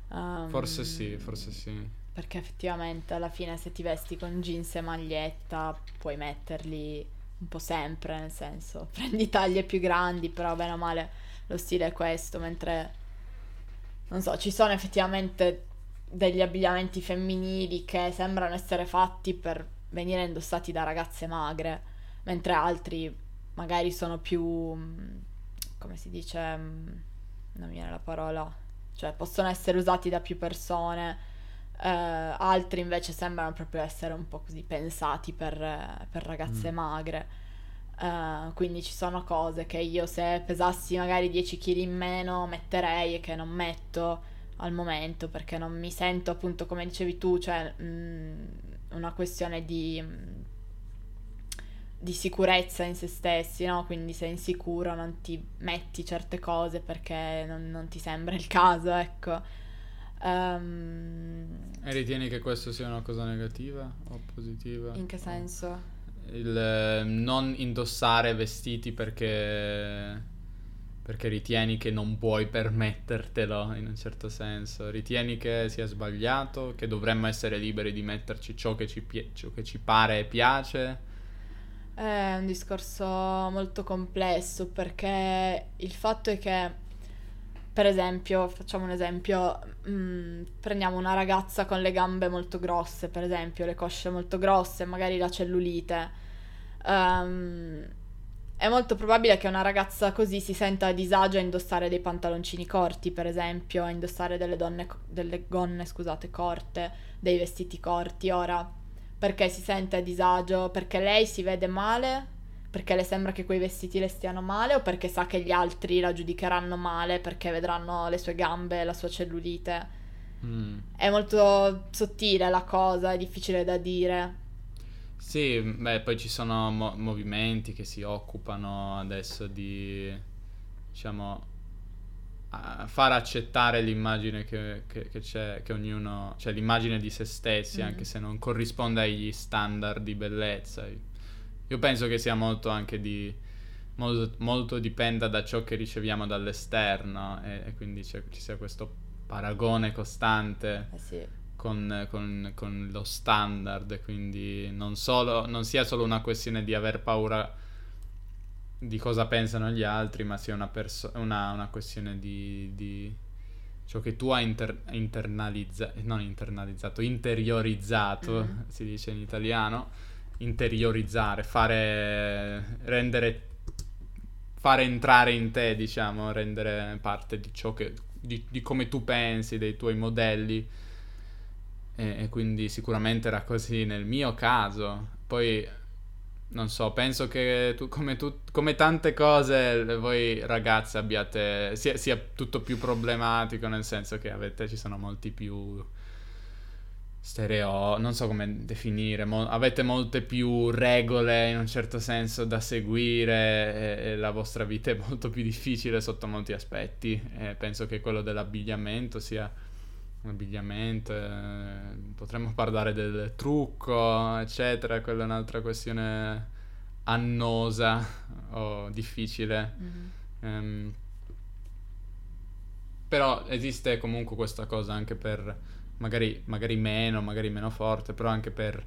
Um, 0.08 0.48
forse 0.48 0.84
sì, 0.84 1.16
forse 1.16 1.50
sì. 1.50 1.96
Perché 2.12 2.38
effettivamente 2.38 3.14
alla 3.14 3.30
fine 3.30 3.56
se 3.56 3.72
ti 3.72 3.82
vesti 3.82 4.16
con 4.16 4.40
jeans 4.40 4.74
e 4.74 4.80
maglietta 4.80 5.78
puoi 5.98 6.16
metterli 6.16 7.06
un 7.38 7.48
po' 7.48 7.58
sempre, 7.58 8.18
nel 8.18 8.30
senso 8.30 8.88
prendi 8.92 9.28
taglie 9.28 9.62
più 9.62 9.80
grandi, 9.80 10.28
però 10.28 10.54
bene 10.54 10.72
o 10.72 10.76
male 10.76 11.10
lo 11.48 11.56
stile 11.56 11.86
è 11.86 11.92
questo, 11.92 12.38
mentre 12.38 12.94
non 14.08 14.22
so, 14.22 14.36
ci 14.38 14.50
sono 14.50 14.72
effettivamente 14.72 15.66
degli 16.10 16.40
abbigliamenti 16.40 17.02
femminili 17.02 17.84
che 17.84 18.10
sembrano 18.12 18.54
essere 18.54 18.86
fatti 18.86 19.34
per 19.34 19.66
venire 19.90 20.24
indossati 20.24 20.72
da 20.72 20.82
ragazze 20.82 21.26
magre, 21.26 21.82
mentre 22.22 22.52
altri 22.52 23.14
magari 23.54 23.90
sono 23.90 24.18
più 24.18 24.42
mm, 24.42 25.08
come 25.78 25.96
si 25.96 26.10
dice 26.10 26.56
mm, 26.56 26.86
non 27.54 27.68
mi 27.68 27.74
viene 27.74 27.90
la 27.90 27.98
parola, 27.98 28.50
cioè 28.94 29.12
possono 29.12 29.48
essere 29.48 29.78
usati 29.78 30.08
da 30.08 30.20
più 30.20 30.38
persone. 30.38 31.26
Uh, 31.80 32.34
altri 32.38 32.80
invece 32.80 33.12
sembrano 33.12 33.52
proprio 33.52 33.82
essere 33.82 34.12
un 34.12 34.26
po' 34.26 34.40
così 34.40 34.64
pensati 34.64 35.32
per, 35.32 35.56
per 36.10 36.22
ragazze 36.24 36.70
mm. 36.70 36.74
magre. 36.74 37.28
Uh, 38.00 38.52
quindi 38.54 38.80
ci 38.80 38.92
sono 38.92 39.24
cose 39.24 39.66
che 39.66 39.78
io 39.78 40.06
se 40.06 40.40
pesassi 40.46 40.96
magari 40.96 41.28
10 41.30 41.58
kg 41.58 41.76
in 41.78 41.96
meno 41.96 42.46
metterei 42.46 43.16
e 43.16 43.20
che 43.20 43.34
non 43.34 43.48
metto 43.48 44.22
al 44.58 44.72
momento 44.72 45.28
perché 45.28 45.58
non 45.58 45.76
mi 45.76 45.90
sento 45.90 46.30
appunto 46.30 46.66
come 46.66 46.86
dicevi 46.86 47.18
tu, 47.18 47.38
cioè 47.38 47.74
mh, 47.76 47.84
mm, 47.84 48.44
una 48.90 49.12
questione 49.12 49.64
di, 49.64 50.02
di, 51.98 52.12
sicurezza 52.12 52.84
in 52.84 52.94
se 52.94 53.08
stessi, 53.08 53.64
no? 53.64 53.84
Quindi 53.84 54.12
sei 54.12 54.30
insicuro 54.30 54.94
non 54.94 55.20
ti 55.20 55.44
metti 55.58 56.04
certe 56.04 56.38
cose 56.38 56.80
perché 56.80 57.44
non, 57.48 57.70
non 57.70 57.88
ti 57.88 57.98
sembra 57.98 58.34
il 58.34 58.46
caso, 58.46 58.92
ecco. 58.92 59.66
Um, 60.20 61.70
e 61.84 61.92
ritieni 61.92 62.28
che 62.28 62.40
questo 62.40 62.72
sia 62.72 62.88
una 62.88 63.02
cosa 63.02 63.24
negativa 63.24 63.92
o 64.08 64.20
positiva? 64.34 64.94
In 64.94 65.06
che 65.06 65.18
senso? 65.18 65.96
Il 66.32 66.56
eh, 66.56 67.04
non 67.04 67.54
indossare 67.56 68.34
vestiti 68.34 68.92
perché 68.92 70.36
perché 71.08 71.28
ritieni 71.28 71.78
che 71.78 71.90
non 71.90 72.18
puoi 72.18 72.48
permettertelo 72.48 73.74
in 73.76 73.86
un 73.86 73.96
certo 73.96 74.28
senso, 74.28 74.90
ritieni 74.90 75.38
che 75.38 75.70
sia 75.70 75.86
sbagliato, 75.86 76.74
che 76.76 76.86
dovremmo 76.86 77.26
essere 77.26 77.56
liberi 77.56 77.94
di 77.94 78.02
metterci 78.02 78.54
ciò 78.54 78.74
che 78.74 78.86
ci, 78.86 79.00
pie- 79.00 79.30
ciò 79.32 79.50
che 79.50 79.64
ci 79.64 79.78
pare 79.78 80.18
e 80.18 80.24
piace? 80.26 80.98
È 81.94 82.36
un 82.38 82.44
discorso 82.44 83.06
molto 83.06 83.84
complesso 83.84 84.66
perché 84.66 85.68
il 85.76 85.92
fatto 85.92 86.28
è 86.28 86.36
che, 86.36 86.72
per 87.72 87.86
esempio, 87.86 88.48
facciamo 88.48 88.84
un 88.84 88.90
esempio, 88.90 89.58
mh, 89.84 89.90
mm, 89.90 90.42
prendiamo 90.60 90.96
una 90.96 91.14
ragazza 91.14 91.66
con 91.66 91.80
le 91.80 91.92
gambe 91.92 92.28
molto 92.28 92.58
grosse, 92.58 93.08
per 93.08 93.22
esempio, 93.22 93.66
le 93.66 93.74
cosce 93.74 94.10
molto 94.10 94.38
grosse, 94.38 94.84
magari 94.84 95.18
la 95.18 95.30
cellulite 95.30 96.26
Um, 96.88 97.84
è 98.56 98.68
molto 98.68 98.96
probabile 98.96 99.36
che 99.36 99.46
una 99.46 99.62
ragazza 99.62 100.12
così 100.12 100.40
si 100.40 100.52
senta 100.52 100.86
a 100.88 100.92
disagio 100.92 101.38
a 101.38 101.40
indossare 101.40 101.88
dei 101.88 102.00
pantaloncini 102.00 102.66
corti, 102.66 103.12
per 103.12 103.26
esempio, 103.26 103.84
a 103.84 103.90
indossare 103.90 104.36
delle, 104.36 104.56
donne, 104.56 104.86
delle 105.06 105.44
gonne 105.46 105.84
scusate, 105.84 106.30
corte, 106.30 106.90
dei 107.20 107.38
vestiti 107.38 107.78
corti. 107.78 108.30
Ora, 108.30 108.68
perché 109.18 109.48
si 109.48 109.60
sente 109.60 109.96
a 109.96 110.00
disagio? 110.00 110.70
Perché 110.70 110.98
lei 110.98 111.26
si 111.26 111.42
vede 111.42 111.66
male? 111.68 112.36
Perché 112.70 112.94
le 112.94 113.04
sembra 113.04 113.32
che 113.32 113.44
quei 113.44 113.58
vestiti 113.58 113.98
le 113.98 114.08
stiano 114.08 114.42
male? 114.42 114.74
O 114.74 114.82
perché 114.82 115.08
sa 115.08 115.26
che 115.26 115.40
gli 115.40 115.50
altri 115.50 116.00
la 116.00 116.12
giudicheranno 116.12 116.76
male 116.76 117.18
perché 117.18 117.50
vedranno 117.50 118.08
le 118.08 118.18
sue 118.18 118.34
gambe, 118.34 118.84
la 118.84 118.92
sua 118.92 119.08
cellulite? 119.08 119.96
Mm. 120.44 120.78
È 120.96 121.10
molto 121.10 121.86
sottile 121.90 122.48
la 122.50 122.62
cosa, 122.62 123.12
è 123.12 123.16
difficile 123.16 123.64
da 123.64 123.78
dire. 123.78 124.46
Sì, 125.16 125.60
beh, 125.60 126.00
poi 126.00 126.16
ci 126.16 126.28
sono 126.28 126.70
mo- 126.70 126.94
movimenti 126.96 127.72
che 127.72 127.84
si 127.84 128.02
occupano 128.02 128.98
adesso 128.98 129.46
di, 129.46 130.14
diciamo, 130.90 131.44
far 132.50 133.12
accettare 133.12 133.82
l'immagine 133.82 134.44
che, 134.44 134.84
che, 134.86 135.08
che, 135.08 135.20
c'è, 135.20 135.62
che 135.62 135.72
ognuno, 135.72 136.34
cioè 136.38 136.52
l'immagine 136.52 136.98
di 136.98 137.10
se 137.10 137.24
stessi, 137.24 137.82
mm. 137.82 137.86
anche 137.86 138.04
se 138.04 138.18
non 138.18 138.38
corrisponde 138.38 139.02
agli 139.02 139.32
standard 139.32 140.02
di 140.02 140.14
bellezza. 140.14 140.86
Io 141.68 141.78
penso 141.78 142.06
che 142.06 142.18
sia 142.18 142.34
molto 142.34 142.68
anche 142.68 143.00
di, 143.00 143.34
molto, 143.96 144.34
molto 144.38 144.78
dipenda 144.78 145.28
da 145.28 145.44
ciò 145.44 145.64
che 145.64 145.76
riceviamo 145.76 146.26
dall'esterno 146.26 147.42
e, 147.42 147.62
e 147.66 147.74
quindi 147.74 148.04
ci 148.04 148.22
sia 148.30 148.56
questo 148.56 148.94
paragone 149.26 149.92
costante. 149.92 150.88
Eh 150.92 150.98
sì 150.98 151.36
con, 151.58 152.06
con, 152.08 152.52
con, 152.54 152.88
lo 152.92 153.02
standard, 153.02 154.00
quindi 154.04 154.70
non, 154.70 154.94
solo, 154.94 155.44
non 155.46 155.64
sia 155.64 155.82
solo 155.82 156.04
una 156.04 156.20
questione 156.20 156.62
di 156.62 156.72
aver 156.72 157.02
paura 157.02 157.52
di 158.78 158.96
cosa 158.96 159.26
pensano 159.26 159.70
gli 159.70 159.82
altri, 159.82 160.22
ma 160.22 160.36
sia 160.36 160.54
una, 160.54 160.68
perso- 160.68 161.10
una, 161.16 161.50
una 161.50 161.66
questione 161.66 162.20
di, 162.20 162.70
di, 162.76 163.12
ciò 163.86 163.98
che 163.98 164.14
tu 164.14 164.28
hai 164.30 164.44
inter- 164.44 164.82
internalizzato, 164.90 165.94
non 166.02 166.20
internalizzato, 166.20 167.00
interiorizzato, 167.00 168.44
mm-hmm. 168.44 168.68
si 168.68 168.84
dice 168.84 169.10
in 169.10 169.18
italiano, 169.18 169.90
interiorizzare, 170.38 171.42
fare, 171.42 172.78
rendere, 172.84 173.48
fare 174.54 174.82
entrare 174.82 175.32
in 175.32 175.50
te, 175.50 175.74
diciamo, 175.74 176.32
rendere 176.32 176.98
parte 177.00 177.40
di 177.40 177.50
ciò 177.52 177.74
che, 177.74 177.94
di, 178.12 178.44
di 178.48 178.62
come 178.62 178.88
tu 178.88 179.04
pensi, 179.04 179.58
dei 179.58 179.76
tuoi 179.76 179.96
modelli 179.96 180.66
e, 181.96 182.22
e 182.22 182.28
quindi 182.28 182.68
sicuramente 182.68 183.28
era 183.28 183.42
così 183.42 183.84
nel 183.84 184.04
mio 184.04 184.34
caso. 184.34 185.16
Poi 185.26 185.66
non 186.50 186.68
so, 186.68 186.92
penso 186.92 187.28
che 187.28 187.74
tu, 187.76 187.88
come, 187.88 188.16
tu, 188.16 188.40
come, 188.52 188.74
tante 188.74 189.12
cose 189.12 189.84
voi 189.96 190.40
ragazze 190.46 190.96
abbiate 190.98 191.76
sia, 191.76 191.96
sia, 191.96 192.16
tutto 192.34 192.62
più 192.62 192.78
problematico 192.78 193.68
nel 193.68 193.84
senso 193.84 194.18
che 194.18 194.30
avete, 194.30 194.68
ci 194.68 194.76
sono 194.76 194.96
molti 194.96 195.30
più 195.30 195.84
stereo, 197.28 197.98
non 197.98 198.14
so 198.14 198.26
come 198.26 198.64
definire, 198.64 199.26
mo, 199.26 199.46
avete 199.46 199.82
molte 199.82 200.22
più 200.22 200.70
regole 200.70 201.50
in 201.50 201.58
un 201.58 201.66
certo 201.66 201.98
senso 202.00 202.46
da 202.46 202.58
seguire 202.58 203.74
e, 203.74 204.10
e, 204.12 204.16
la 204.16 204.30
vostra 204.30 204.64
vita 204.64 204.90
è 204.90 204.96
molto 205.06 205.28
più 205.28 205.42
difficile 205.42 206.00
sotto 206.00 206.26
molti 206.26 206.54
aspetti 206.54 207.20
e 207.36 207.54
penso 207.54 207.84
che 207.84 208.00
quello 208.00 208.22
dell'abbigliamento 208.22 209.20
sia 209.20 209.52
abbigliamento, 210.22 211.12
eh, 211.12 212.14
potremmo 212.14 212.54
parlare 212.54 212.94
del 212.94 213.34
trucco, 213.36 214.38
eccetera, 214.38 215.02
quella 215.02 215.22
è 215.22 215.26
un'altra 215.26 215.60
questione 215.60 216.48
annosa 217.04 218.06
o 218.52 218.88
difficile. 218.88 219.74
Mm-hmm. 219.78 220.06
Um, 220.40 220.94
però 223.06 223.44
esiste 223.48 223.98
comunque 223.98 224.34
questa 224.34 224.64
cosa 224.64 224.94
anche 224.94 225.14
per, 225.14 225.56
magari, 225.98 226.42
magari 226.46 226.76
meno, 226.76 227.20
magari 227.20 227.50
meno 227.50 227.70
forte, 227.70 228.12
però 228.12 228.28
anche 228.28 228.50
per, 228.50 228.84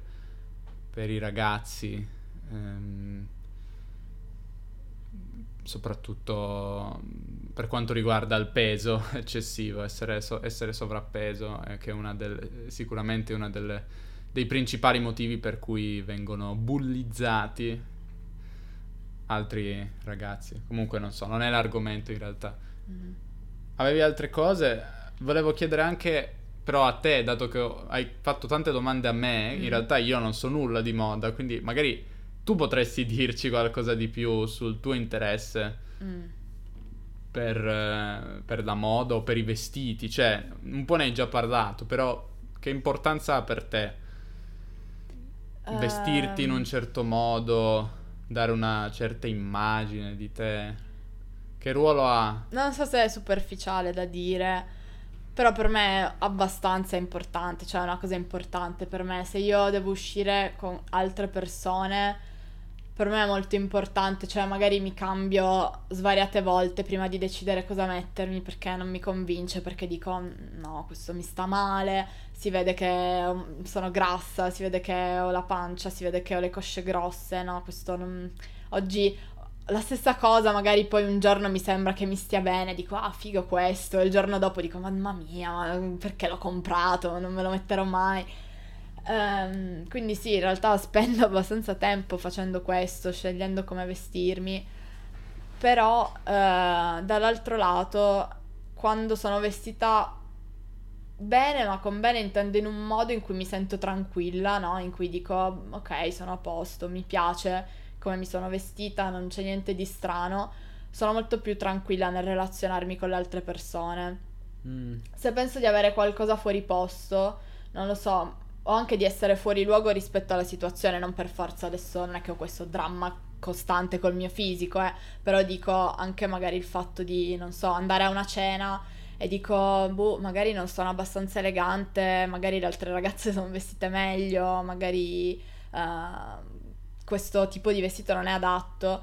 per 0.90 1.10
i 1.10 1.18
ragazzi. 1.18 2.06
Um, 2.50 3.26
soprattutto 5.64 7.00
per 7.54 7.68
quanto 7.68 7.92
riguarda 7.92 8.34
il 8.36 8.48
peso 8.48 9.04
eccessivo, 9.14 9.82
essere, 9.82 10.20
so- 10.20 10.44
essere 10.44 10.72
sovrappeso, 10.72 11.62
eh, 11.64 11.78
che 11.78 11.90
è 11.90 11.94
una 11.94 12.14
delle, 12.14 12.70
sicuramente 12.70 13.36
delle 13.50 14.10
dei 14.32 14.46
principali 14.46 14.98
motivi 14.98 15.36
per 15.36 15.58
cui 15.58 16.00
vengono 16.00 16.54
bullizzati 16.54 17.80
altri 19.26 19.90
ragazzi. 20.04 20.62
Comunque 20.66 20.98
non 20.98 21.12
so, 21.12 21.26
non 21.26 21.42
è 21.42 21.50
l'argomento 21.50 22.12
in 22.12 22.18
realtà. 22.18 22.56
Mm. 22.90 23.12
Avevi 23.76 24.00
altre 24.00 24.30
cose? 24.30 24.82
Volevo 25.20 25.52
chiedere 25.52 25.82
anche 25.82 26.34
però 26.62 26.86
a 26.86 26.92
te, 26.94 27.22
dato 27.22 27.48
che 27.48 27.74
hai 27.88 28.08
fatto 28.20 28.46
tante 28.46 28.70
domande 28.70 29.08
a 29.08 29.12
me, 29.12 29.54
mm. 29.56 29.62
in 29.62 29.68
realtà 29.68 29.96
io 29.96 30.18
non 30.18 30.34
so 30.34 30.48
nulla 30.48 30.80
di 30.80 30.92
moda, 30.92 31.32
quindi 31.32 31.60
magari 31.60 32.04
tu 32.44 32.54
potresti 32.54 33.04
dirci 33.06 33.50
qualcosa 33.50 33.94
di 33.94 34.08
più 34.08 34.46
sul 34.46 34.80
tuo 34.80 34.92
interesse 34.92 35.78
mm. 36.02 36.22
per, 37.30 38.42
per, 38.44 38.64
la 38.64 38.74
moda 38.74 39.14
o 39.14 39.22
per 39.22 39.36
i 39.36 39.42
vestiti. 39.42 40.08
Cioè, 40.08 40.46
un 40.64 40.84
po' 40.84 40.96
ne 40.96 41.04
hai 41.04 41.14
già 41.14 41.26
parlato, 41.26 41.84
però 41.84 42.30
che 42.58 42.70
importanza 42.70 43.36
ha 43.36 43.42
per 43.42 43.64
te 43.64 44.00
vestirti 45.78 46.42
in 46.42 46.50
un 46.50 46.58
ehm. 46.58 46.64
certo 46.64 47.04
modo? 47.04 48.00
dare 48.32 48.50
una 48.50 48.90
certa 48.92 49.26
immagine 49.26 50.16
di 50.16 50.32
te. 50.32 50.90
Che 51.58 51.72
ruolo 51.72 52.04
ha? 52.04 52.46
Non 52.50 52.72
so 52.72 52.84
se 52.84 53.04
è 53.04 53.08
superficiale 53.08 53.92
da 53.92 54.04
dire, 54.04 54.66
però 55.32 55.52
per 55.52 55.68
me 55.68 56.02
è 56.02 56.12
abbastanza 56.18 56.96
importante, 56.96 57.64
cioè 57.66 57.80
è 57.80 57.84
una 57.84 57.98
cosa 57.98 58.14
importante 58.14 58.86
per 58.86 59.02
me. 59.02 59.24
Se 59.24 59.38
io 59.38 59.70
devo 59.70 59.90
uscire 59.90 60.54
con 60.56 60.78
altre 60.90 61.28
persone, 61.28 62.30
per 62.94 63.08
me 63.08 63.22
è 63.22 63.26
molto 63.26 63.54
importante, 63.54 64.28
cioè 64.28 64.44
magari 64.44 64.78
mi 64.78 64.92
cambio 64.92 65.84
svariate 65.88 66.42
volte 66.42 66.82
prima 66.82 67.08
di 67.08 67.16
decidere 67.16 67.64
cosa 67.64 67.86
mettermi 67.86 68.42
perché 68.42 68.76
non 68.76 68.90
mi 68.90 69.00
convince, 69.00 69.62
perché 69.62 69.86
dico 69.86 70.20
no, 70.56 70.84
questo 70.86 71.14
mi 71.14 71.22
sta 71.22 71.46
male, 71.46 72.06
si 72.32 72.50
vede 72.50 72.74
che 72.74 73.34
sono 73.64 73.90
grassa, 73.90 74.50
si 74.50 74.62
vede 74.62 74.80
che 74.80 75.18
ho 75.18 75.30
la 75.30 75.42
pancia, 75.42 75.88
si 75.88 76.04
vede 76.04 76.20
che 76.20 76.36
ho 76.36 76.40
le 76.40 76.50
cosce 76.50 76.82
grosse, 76.82 77.42
no, 77.42 77.62
questo 77.62 77.96
non... 77.96 78.30
Oggi 78.74 79.16
la 79.72 79.80
stessa 79.80 80.14
cosa, 80.16 80.52
magari 80.52 80.84
poi 80.84 81.02
un 81.04 81.18
giorno 81.18 81.48
mi 81.48 81.58
sembra 81.58 81.92
che 81.92 82.06
mi 82.06 82.14
stia 82.16 82.40
bene, 82.40 82.74
dico 82.74 82.94
ah 82.94 83.10
figo 83.10 83.44
questo, 83.44 83.98
e 83.98 84.04
il 84.04 84.10
giorno 84.10 84.38
dopo 84.38 84.60
dico 84.60 84.78
mamma 84.78 85.12
mia, 85.12 85.80
perché 85.98 86.28
l'ho 86.28 86.38
comprato, 86.38 87.18
non 87.18 87.32
me 87.32 87.42
lo 87.42 87.50
metterò 87.50 87.84
mai. 87.84 88.24
Um, 89.04 89.88
quindi 89.88 90.14
sì, 90.14 90.34
in 90.34 90.40
realtà 90.40 90.76
spendo 90.76 91.24
abbastanza 91.26 91.74
tempo 91.74 92.16
facendo 92.18 92.62
questo, 92.62 93.10
scegliendo 93.10 93.64
come 93.64 93.84
vestirmi, 93.84 94.64
però 95.58 96.12
uh, 96.12 96.20
dall'altro 96.24 97.56
lato, 97.56 98.28
quando 98.74 99.16
sono 99.16 99.40
vestita 99.40 100.16
bene, 101.16 101.64
ma 101.64 101.78
con 101.78 102.00
bene 102.00 102.18
intendo 102.18 102.58
in 102.58 102.66
un 102.66 102.86
modo 102.86 103.12
in 103.12 103.20
cui 103.20 103.34
mi 103.34 103.44
sento 103.44 103.78
tranquilla, 103.78 104.58
no? 104.58 104.78
In 104.78 104.90
cui 104.92 105.08
dico, 105.08 105.64
ok, 105.70 106.12
sono 106.12 106.32
a 106.32 106.36
posto, 106.36 106.88
mi 106.88 107.02
piace 107.02 107.80
come 108.02 108.16
mi 108.16 108.26
sono 108.26 108.48
vestita, 108.48 109.08
non 109.10 109.28
c'è 109.28 109.42
niente 109.42 109.74
di 109.76 109.84
strano. 109.84 110.52
Sono 110.90 111.12
molto 111.12 111.40
più 111.40 111.56
tranquilla 111.56 112.10
nel 112.10 112.24
relazionarmi 112.24 112.96
con 112.96 113.10
le 113.10 113.14
altre 113.14 113.40
persone. 113.40 114.20
Mm. 114.66 114.98
Se 115.14 115.32
penso 115.32 115.60
di 115.60 115.66
avere 115.66 115.94
qualcosa 115.94 116.36
fuori 116.36 116.62
posto, 116.62 117.38
non 117.72 117.86
lo 117.86 117.94
so, 117.94 118.36
o 118.62 118.72
anche 118.72 118.96
di 118.96 119.04
essere 119.04 119.36
fuori 119.36 119.64
luogo 119.64 119.90
rispetto 119.90 120.32
alla 120.32 120.44
situazione, 120.44 120.98
non 120.98 121.14
per 121.14 121.28
forza 121.28 121.66
adesso 121.66 122.04
non 122.04 122.16
è 122.16 122.20
che 122.20 122.32
ho 122.32 122.36
questo 122.36 122.64
dramma 122.64 123.16
costante 123.38 123.98
col 123.98 124.14
mio 124.14 124.28
fisico, 124.28 124.80
eh, 124.80 124.92
però 125.22 125.42
dico 125.42 125.72
anche 125.72 126.26
magari 126.26 126.56
il 126.56 126.64
fatto 126.64 127.02
di, 127.02 127.36
non 127.36 127.52
so, 127.52 127.68
andare 127.70 128.04
a 128.04 128.08
una 128.08 128.24
cena 128.24 128.80
e 129.16 129.28
dico, 129.28 129.88
boh, 129.92 130.18
magari 130.18 130.52
non 130.52 130.68
sono 130.68 130.88
abbastanza 130.88 131.38
elegante, 131.38 132.26
magari 132.28 132.58
le 132.58 132.66
altre 132.66 132.92
ragazze 132.92 133.30
sono 133.32 133.48
vestite 133.48 133.88
meglio, 133.88 134.62
magari 134.62 135.40
uh, 135.70 136.51
questo 137.12 137.46
tipo 137.46 137.70
di 137.72 137.82
vestito 137.82 138.14
non 138.14 138.26
è 138.26 138.30
adatto. 138.30 139.02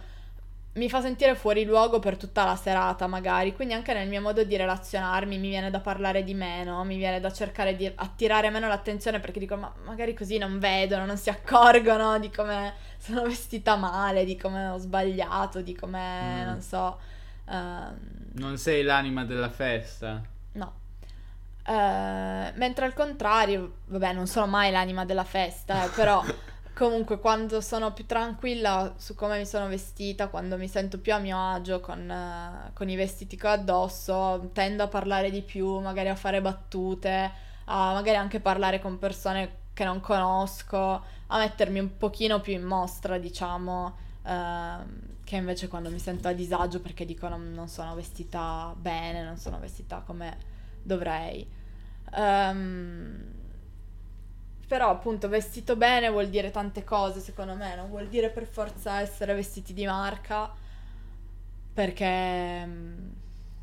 Mi 0.74 0.90
fa 0.90 1.00
sentire 1.00 1.36
fuori 1.36 1.64
luogo 1.64 2.00
per 2.00 2.18
tutta 2.18 2.44
la 2.44 2.56
serata, 2.56 3.06
magari. 3.06 3.54
Quindi 3.54 3.76
anche 3.76 3.94
nel 3.94 4.08
mio 4.08 4.20
modo 4.20 4.44
di 4.44 4.58
relazionarmi 4.58 5.38
mi 5.38 5.50
viene 5.50 5.70
da 5.70 5.80
parlare 5.80 6.24
di 6.24 6.34
meno, 6.34 6.84
mi 6.84 6.98
viene 6.98 7.20
da 7.20 7.32
cercare 7.32 7.76
di 7.76 7.86
attirare 7.94 8.50
meno 8.50 8.68
l'attenzione 8.68 9.20
perché 9.20 9.40
dico, 9.40 9.56
ma 9.58 9.72
magari 9.86 10.16
così 10.16 10.40
non 10.40 10.58
vedono, 10.58 11.06
non 11.06 11.18
si 11.18 11.30
accorgono 11.30 12.18
di 12.18 12.32
come 12.32 12.74
sono 12.98 13.22
vestita 13.22 13.76
male, 13.76 14.26
di 14.26 14.36
come 14.36 14.70
ho 14.70 14.78
sbagliato, 14.80 15.62
di 15.62 15.76
come, 15.76 16.42
mm. 16.42 16.46
non 16.46 16.62
so. 16.62 17.00
Uh, 17.46 18.40
non 18.40 18.58
sei 18.58 18.82
l'anima 18.82 19.24
della 19.24 19.50
festa. 19.52 20.20
No. 20.54 20.74
Uh, 21.64 21.72
mentre 22.56 22.86
al 22.86 22.96
contrario, 22.96 23.74
vabbè, 23.86 24.14
non 24.14 24.26
sono 24.26 24.48
mai 24.48 24.72
l'anima 24.72 25.06
della 25.06 25.24
festa, 25.24 25.86
eh, 25.86 25.90
però 25.90 26.24
comunque 26.80 27.20
quando 27.20 27.60
sono 27.60 27.92
più 27.92 28.06
tranquilla 28.06 28.94
su 28.96 29.14
come 29.14 29.38
mi 29.38 29.46
sono 29.46 29.68
vestita, 29.68 30.30
quando 30.30 30.56
mi 30.56 30.70
sento 30.70 30.98
più 30.98 31.14
a 31.14 31.18
mio 31.18 31.38
agio 31.38 31.82
con, 31.82 32.00
uh, 32.10 32.72
con 32.72 32.88
i 32.88 32.96
vestiti 32.96 33.36
che 33.36 33.48
ho 33.48 33.52
addosso, 33.52 34.50
tendo 34.54 34.84
a 34.84 34.88
parlare 34.88 35.30
di 35.30 35.42
più, 35.42 35.80
magari 35.80 36.08
a 36.08 36.16
fare 36.16 36.40
battute, 36.40 37.32
a 37.66 37.92
magari 37.92 38.16
anche 38.16 38.40
parlare 38.40 38.80
con 38.80 38.98
persone 38.98 39.58
che 39.74 39.84
non 39.84 40.00
conosco, 40.00 41.04
a 41.28 41.38
mettermi 41.38 41.80
un 41.80 41.98
pochino 41.98 42.40
più 42.40 42.54
in 42.54 42.64
mostra, 42.64 43.18
diciamo. 43.18 44.08
Uh, 44.24 45.18
che 45.26 45.36
invece 45.36 45.68
quando 45.68 45.90
mi 45.90 46.00
sento 46.00 46.30
a 46.30 46.34
disagio 46.34 46.82
perché 46.82 47.06
dico 47.06 47.28
non, 47.28 47.52
non 47.52 47.68
sono 47.68 47.94
vestita 47.94 48.74
bene, 48.78 49.22
non 49.24 49.36
sono 49.36 49.60
vestita 49.60 50.02
come 50.06 50.38
dovrei. 50.82 51.46
Um, 52.16 53.39
però 54.70 54.92
appunto 54.92 55.28
vestito 55.28 55.76
bene 55.76 56.10
vuol 56.10 56.30
dire 56.30 56.52
tante 56.52 56.84
cose 56.84 57.22
secondo 57.22 57.56
me, 57.56 57.76
non 57.76 57.90
vuol 57.90 58.08
dire 58.08 58.30
per 58.30 58.46
forza 58.46 59.00
essere 59.00 59.34
vestiti 59.34 59.74
di 59.74 59.84
marca 59.88 60.54
perché 61.74 62.66
mm, 62.68 63.10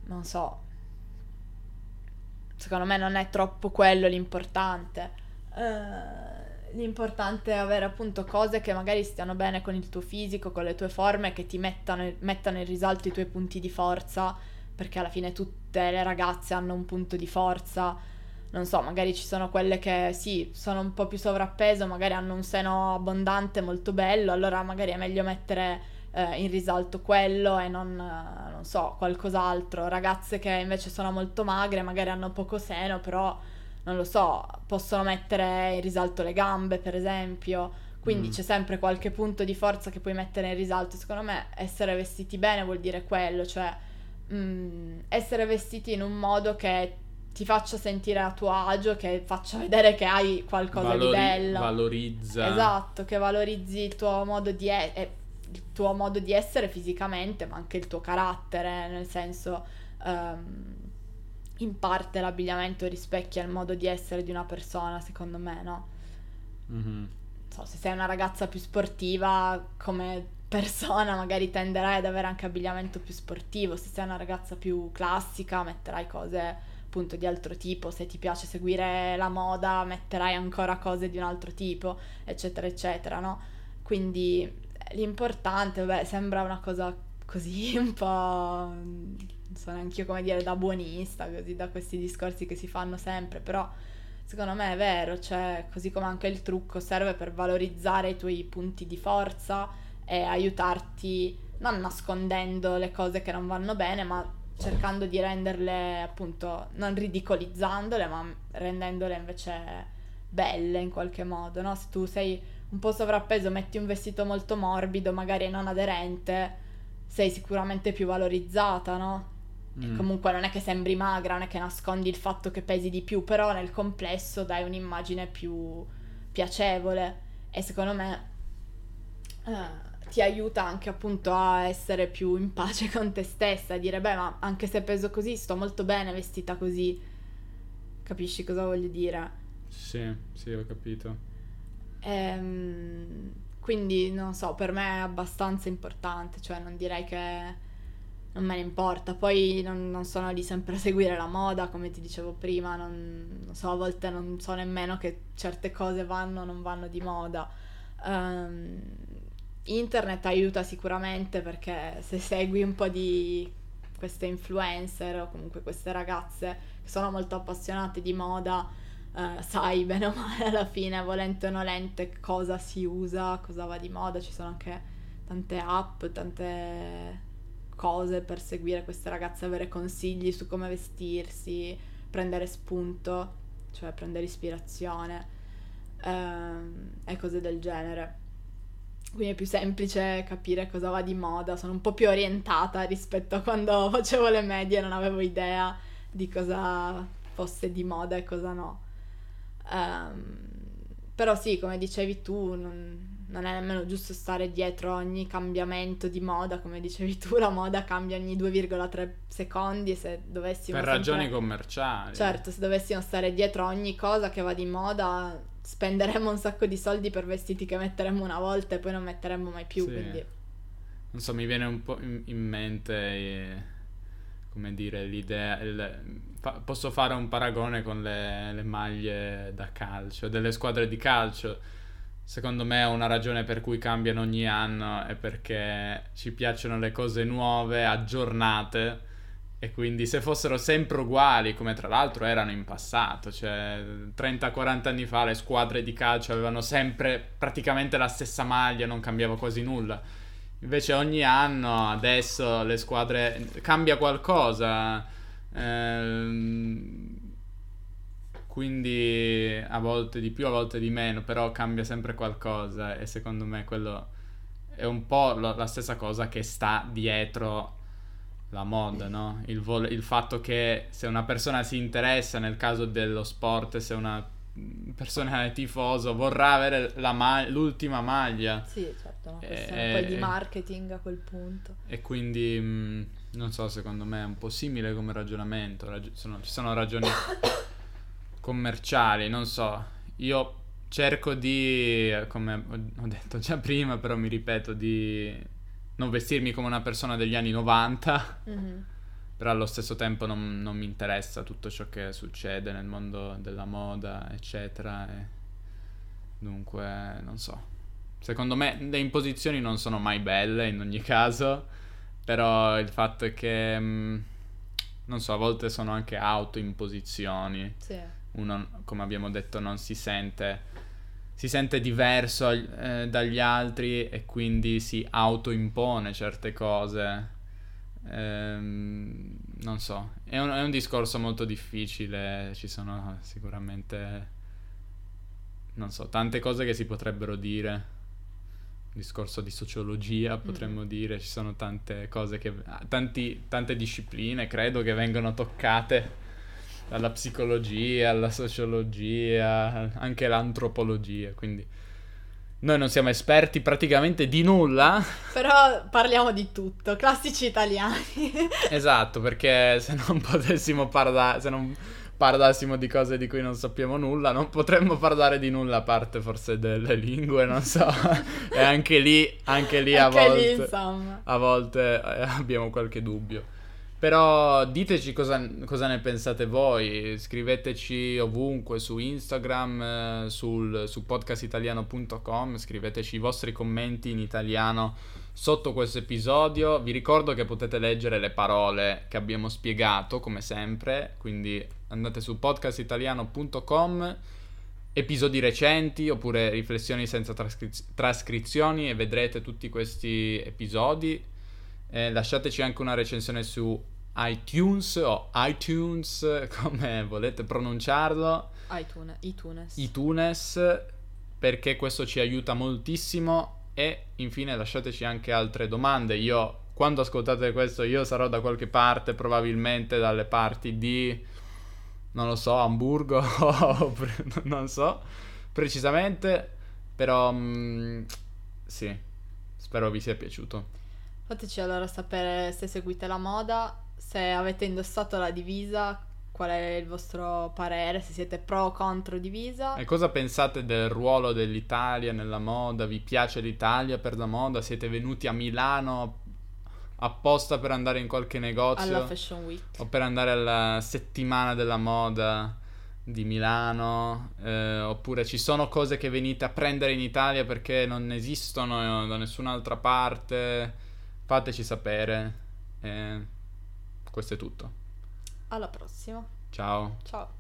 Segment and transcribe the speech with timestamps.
[0.07, 0.59] non so,
[2.57, 5.25] secondo me non è troppo quello l'importante.
[5.55, 10.65] Uh, l'importante è avere appunto cose che magari stiano bene con il tuo fisico, con
[10.65, 14.37] le tue forme, che ti mettano, mettano in risalto i tuoi punti di forza,
[14.75, 17.97] perché alla fine tutte le ragazze hanno un punto di forza.
[18.57, 22.33] Non so, magari ci sono quelle che sì, sono un po' più sovrappeso, magari hanno
[22.33, 25.79] un seno abbondante molto bello, allora magari è meglio mettere
[26.13, 29.89] eh, in risalto quello e non, eh, non so, qualcos'altro.
[29.89, 33.39] Ragazze che invece sono molto magre, magari hanno poco seno, però
[33.85, 37.85] non lo so, possono mettere in risalto le gambe, per esempio.
[38.01, 38.31] Quindi mm.
[38.31, 40.97] c'è sempre qualche punto di forza che puoi mettere in risalto.
[40.97, 43.77] Secondo me essere vestiti bene vuol dire quello, cioè
[44.29, 47.05] mh, mm, essere vestiti in un modo che
[47.37, 51.59] ti faccia sentire a tuo agio, che faccia vedere che hai qualcosa Valori- di bello.
[51.59, 52.51] Valorizza.
[52.51, 55.11] Esatto, che valorizzi il tuo modo di, e-
[55.53, 59.65] il tuo modo di essere fisicamente, ma anche il tuo carattere, nel senso...
[60.03, 60.75] Um,
[61.61, 65.87] in parte l'abbigliamento rispecchia il modo di essere di una persona, secondo me, no?
[66.71, 67.05] Mm-hmm.
[67.49, 73.01] So, se sei una ragazza più sportiva, come persona magari tenderai ad avere anche abbigliamento
[73.01, 78.07] più sportivo, se sei una ragazza più classica metterai cose appunto di altro tipo, se
[78.07, 83.39] ti piace seguire la moda metterai ancora cose di un altro tipo, eccetera, eccetera, no?
[83.83, 84.51] Quindi
[84.93, 86.95] l'importante, vabbè, sembra una cosa
[87.27, 89.17] così un po' non
[89.55, 93.41] so neanche io come dire, da buonista, così da questi discorsi che si fanno sempre,
[93.41, 93.69] però
[94.25, 98.43] secondo me è vero, cioè così come anche il trucco serve per valorizzare i tuoi
[98.45, 99.69] punti di forza
[100.07, 106.69] e aiutarti non nascondendo le cose che non vanno bene, ma cercando di renderle appunto
[106.75, 109.95] non ridicolizzandole, ma rendendole invece
[110.29, 111.75] belle in qualche modo, no?
[111.75, 116.65] Se tu sei un po' sovrappeso, metti un vestito molto morbido, magari non aderente,
[117.07, 119.35] sei sicuramente più valorizzata, no?
[119.79, 119.95] Mm.
[119.95, 123.03] comunque non è che sembri magra, non è che nascondi il fatto che pesi di
[123.03, 125.85] più, però nel complesso dai un'immagine più
[126.33, 128.29] piacevole e secondo me
[129.45, 134.01] eh, ti aiuta anche appunto a essere più in pace con te stessa, a dire
[134.01, 137.01] beh ma anche se peso così sto molto bene vestita così,
[138.03, 139.45] capisci cosa voglio dire?
[139.69, 141.35] Sì, sì, ho capito.
[142.01, 147.65] Ehm, quindi non so, per me è abbastanza importante, cioè non direi che
[148.33, 149.15] non me ne importa.
[149.15, 153.41] Poi non, non, sono lì sempre a seguire la moda, come ti dicevo prima, non,
[153.45, 157.01] non, so, a volte non so nemmeno che certe cose vanno o non vanno di
[157.01, 157.51] moda.
[158.05, 158.81] Um,
[159.67, 163.53] internet aiuta sicuramente perché se segui un po' di
[163.99, 168.69] queste influencer o comunque queste ragazze che sono molto appassionate di moda,
[169.13, 173.79] uh, sai bene o male alla fine, volente o nolente, cosa si usa, cosa va
[173.79, 174.21] di moda.
[174.21, 174.83] Ci sono anche
[175.27, 177.25] tante app, tante
[177.75, 183.35] cose per seguire queste ragazze, avere consigli su come vestirsi, prendere spunto,
[183.73, 185.29] cioè prendere ispirazione
[186.03, 188.25] ehm, e cose del genere.
[189.13, 193.37] Quindi è più semplice capire cosa va di moda, sono un po' più orientata rispetto
[193.37, 195.77] a quando facevo le medie, non avevo idea
[196.11, 198.81] di cosa fosse di moda e cosa no.
[199.71, 200.37] Um,
[201.15, 206.21] però sì, come dicevi tu, non, non è nemmeno giusto stare dietro ogni cambiamento di
[206.21, 210.79] moda, come dicevi tu, la moda cambia ogni 2,3 secondi se dovessimo...
[210.79, 210.93] Per sempre...
[210.93, 212.15] ragioni commerciali.
[212.15, 216.77] Certo, se dovessimo stare dietro ogni cosa che va di moda, spenderemmo un sacco di
[216.77, 219.93] soldi per vestiti che metteremmo una volta e poi non metteremmo mai più, sì.
[219.93, 220.25] quindi...
[221.11, 223.63] Non so, mi viene un po' in, in mente, eh,
[224.51, 225.59] come dire, l'idea...
[225.61, 230.97] Il, fa, posso fare un paragone con le, le maglie da calcio, delle squadre di
[230.97, 231.59] calcio
[232.23, 237.23] Secondo me una ragione per cui cambiano ogni anno è perché ci piacciono le cose
[237.23, 239.01] nuove, aggiornate
[239.59, 243.83] e quindi se fossero sempre uguali, come tra l'altro erano in passato, cioè
[244.17, 249.37] 30-40 anni fa le squadre di calcio avevano sempre praticamente la stessa maglia, non cambiava
[249.37, 250.01] quasi nulla.
[250.61, 255.07] Invece ogni anno adesso le squadre cambia qualcosa.
[255.53, 257.25] Ehm
[258.57, 263.45] quindi a volte di più, a volte di meno, però cambia sempre qualcosa e secondo
[263.45, 264.09] me quello
[264.75, 267.76] è un po' la stessa cosa che sta dietro
[268.51, 269.43] la moda, no?
[269.47, 273.95] Il, vol- il, fatto che se una persona si interessa nel caso dello sport, se
[273.95, 274.25] una
[274.95, 278.65] persona è tifoso vorrà avere ma- l'ultima maglia.
[278.67, 281.77] Sì, certo, una questione e, poi di marketing a quel punto.
[281.87, 286.41] E quindi, mh, non so, secondo me è un po' simile come ragionamento, Rag- sono,
[286.41, 287.09] ci sono ragioni
[288.41, 289.85] commerciali, non so,
[290.17, 290.55] io
[290.89, 292.65] cerco di, come
[292.99, 295.55] ho detto già prima, però mi ripeto, di
[295.97, 298.81] non vestirmi come una persona degli anni 90, mm-hmm.
[299.37, 303.65] però allo stesso tempo non, non, mi interessa tutto ciò che succede nel mondo della
[303.65, 305.09] moda, eccetera.
[305.09, 305.27] E
[306.39, 307.75] dunque, non so.
[308.21, 311.67] Secondo me le imposizioni non sono mai belle in ogni caso,
[312.25, 314.19] però il fatto è che, mm,
[315.07, 317.75] non so, a volte sono anche autoimposizioni.
[317.79, 320.63] Sì uno, come abbiamo detto, non si sente,
[321.37, 327.29] si sente diverso eh, dagli altri e quindi si autoimpone certe cose.
[328.09, 334.29] Ehm, non so, è un, è un discorso molto difficile, ci sono sicuramente,
[335.75, 337.95] non so, tante cose che si potrebbero dire
[338.95, 340.89] discorso di sociologia, potremmo mm.
[340.89, 342.51] dire, ci sono tante cose che
[342.89, 346.25] tanti, tante discipline credo che vengono toccate
[346.89, 351.67] dalla psicologia alla sociologia, anche l'antropologia, quindi
[352.59, 355.05] noi non siamo esperti praticamente di nulla.
[355.33, 358.33] Però parliamo di tutto, classici italiani.
[358.71, 361.77] esatto, perché se non potessimo parlare, se non
[362.17, 366.21] parlassimo di cose di cui non sappiamo nulla, non potremmo parlare di nulla a parte
[366.23, 367.87] forse delle lingue, non so.
[368.51, 370.67] e anche lì, anche lì a volte, lì,
[371.25, 373.55] a volte abbiamo qualche dubbio.
[373.99, 382.59] Però diteci cosa, cosa, ne pensate voi, scriveteci ovunque su Instagram, eh, sul, su podcastitaliano.com,
[382.59, 384.97] scriveteci i vostri commenti in italiano
[385.33, 386.79] sotto questo episodio.
[386.83, 392.39] Vi ricordo che potete leggere le parole che abbiamo spiegato, come sempre, quindi andate su
[392.39, 394.17] podcastitaliano.com,
[394.93, 401.35] episodi recenti oppure riflessioni senza trascriz- trascrizioni e vedrete tutti questi episodi
[401.89, 403.83] eh, lasciateci anche una recensione su
[404.17, 408.51] iTunes o iTunes, come volete pronunciarlo.
[408.73, 409.17] iTunes.
[409.21, 409.77] iTunes.
[409.77, 410.81] iTunes,
[411.39, 413.55] perché questo ci aiuta moltissimo.
[413.75, 416.17] E infine lasciateci anche altre domande.
[416.17, 421.25] Io, quando ascoltate questo, io sarò da qualche parte, probabilmente dalle parti di,
[422.13, 423.23] non lo so, Hamburgo,
[424.45, 425.03] non so
[425.57, 426.51] precisamente,
[426.95, 428.05] però mh,
[428.67, 428.95] sì,
[429.57, 430.69] spero vi sia piaciuto.
[431.27, 436.01] Fateci allora sapere se seguite la moda, se avete indossato la divisa,
[436.31, 439.75] qual è il vostro parere, se siete pro o contro divisa.
[439.75, 442.87] E cosa pensate del ruolo dell'Italia nella moda?
[442.87, 444.63] Vi piace l'Italia per la moda?
[444.63, 446.21] Siete venuti a Milano
[446.99, 448.97] apposta per andare in qualche negozio?
[448.97, 449.63] Alla Fashion Week.
[449.79, 452.57] O per andare alla settimana della moda
[453.03, 454.31] di Milano?
[454.45, 459.17] Eh, oppure ci sono cose che venite a prendere in Italia perché non esistono da
[459.17, 460.85] nessun'altra parte?
[461.27, 462.35] Fateci sapere.
[462.81, 463.27] Eh,
[464.11, 464.73] questo è tutto.
[465.49, 466.25] Alla prossima.
[466.51, 466.99] Ciao.
[467.03, 467.36] Ciao.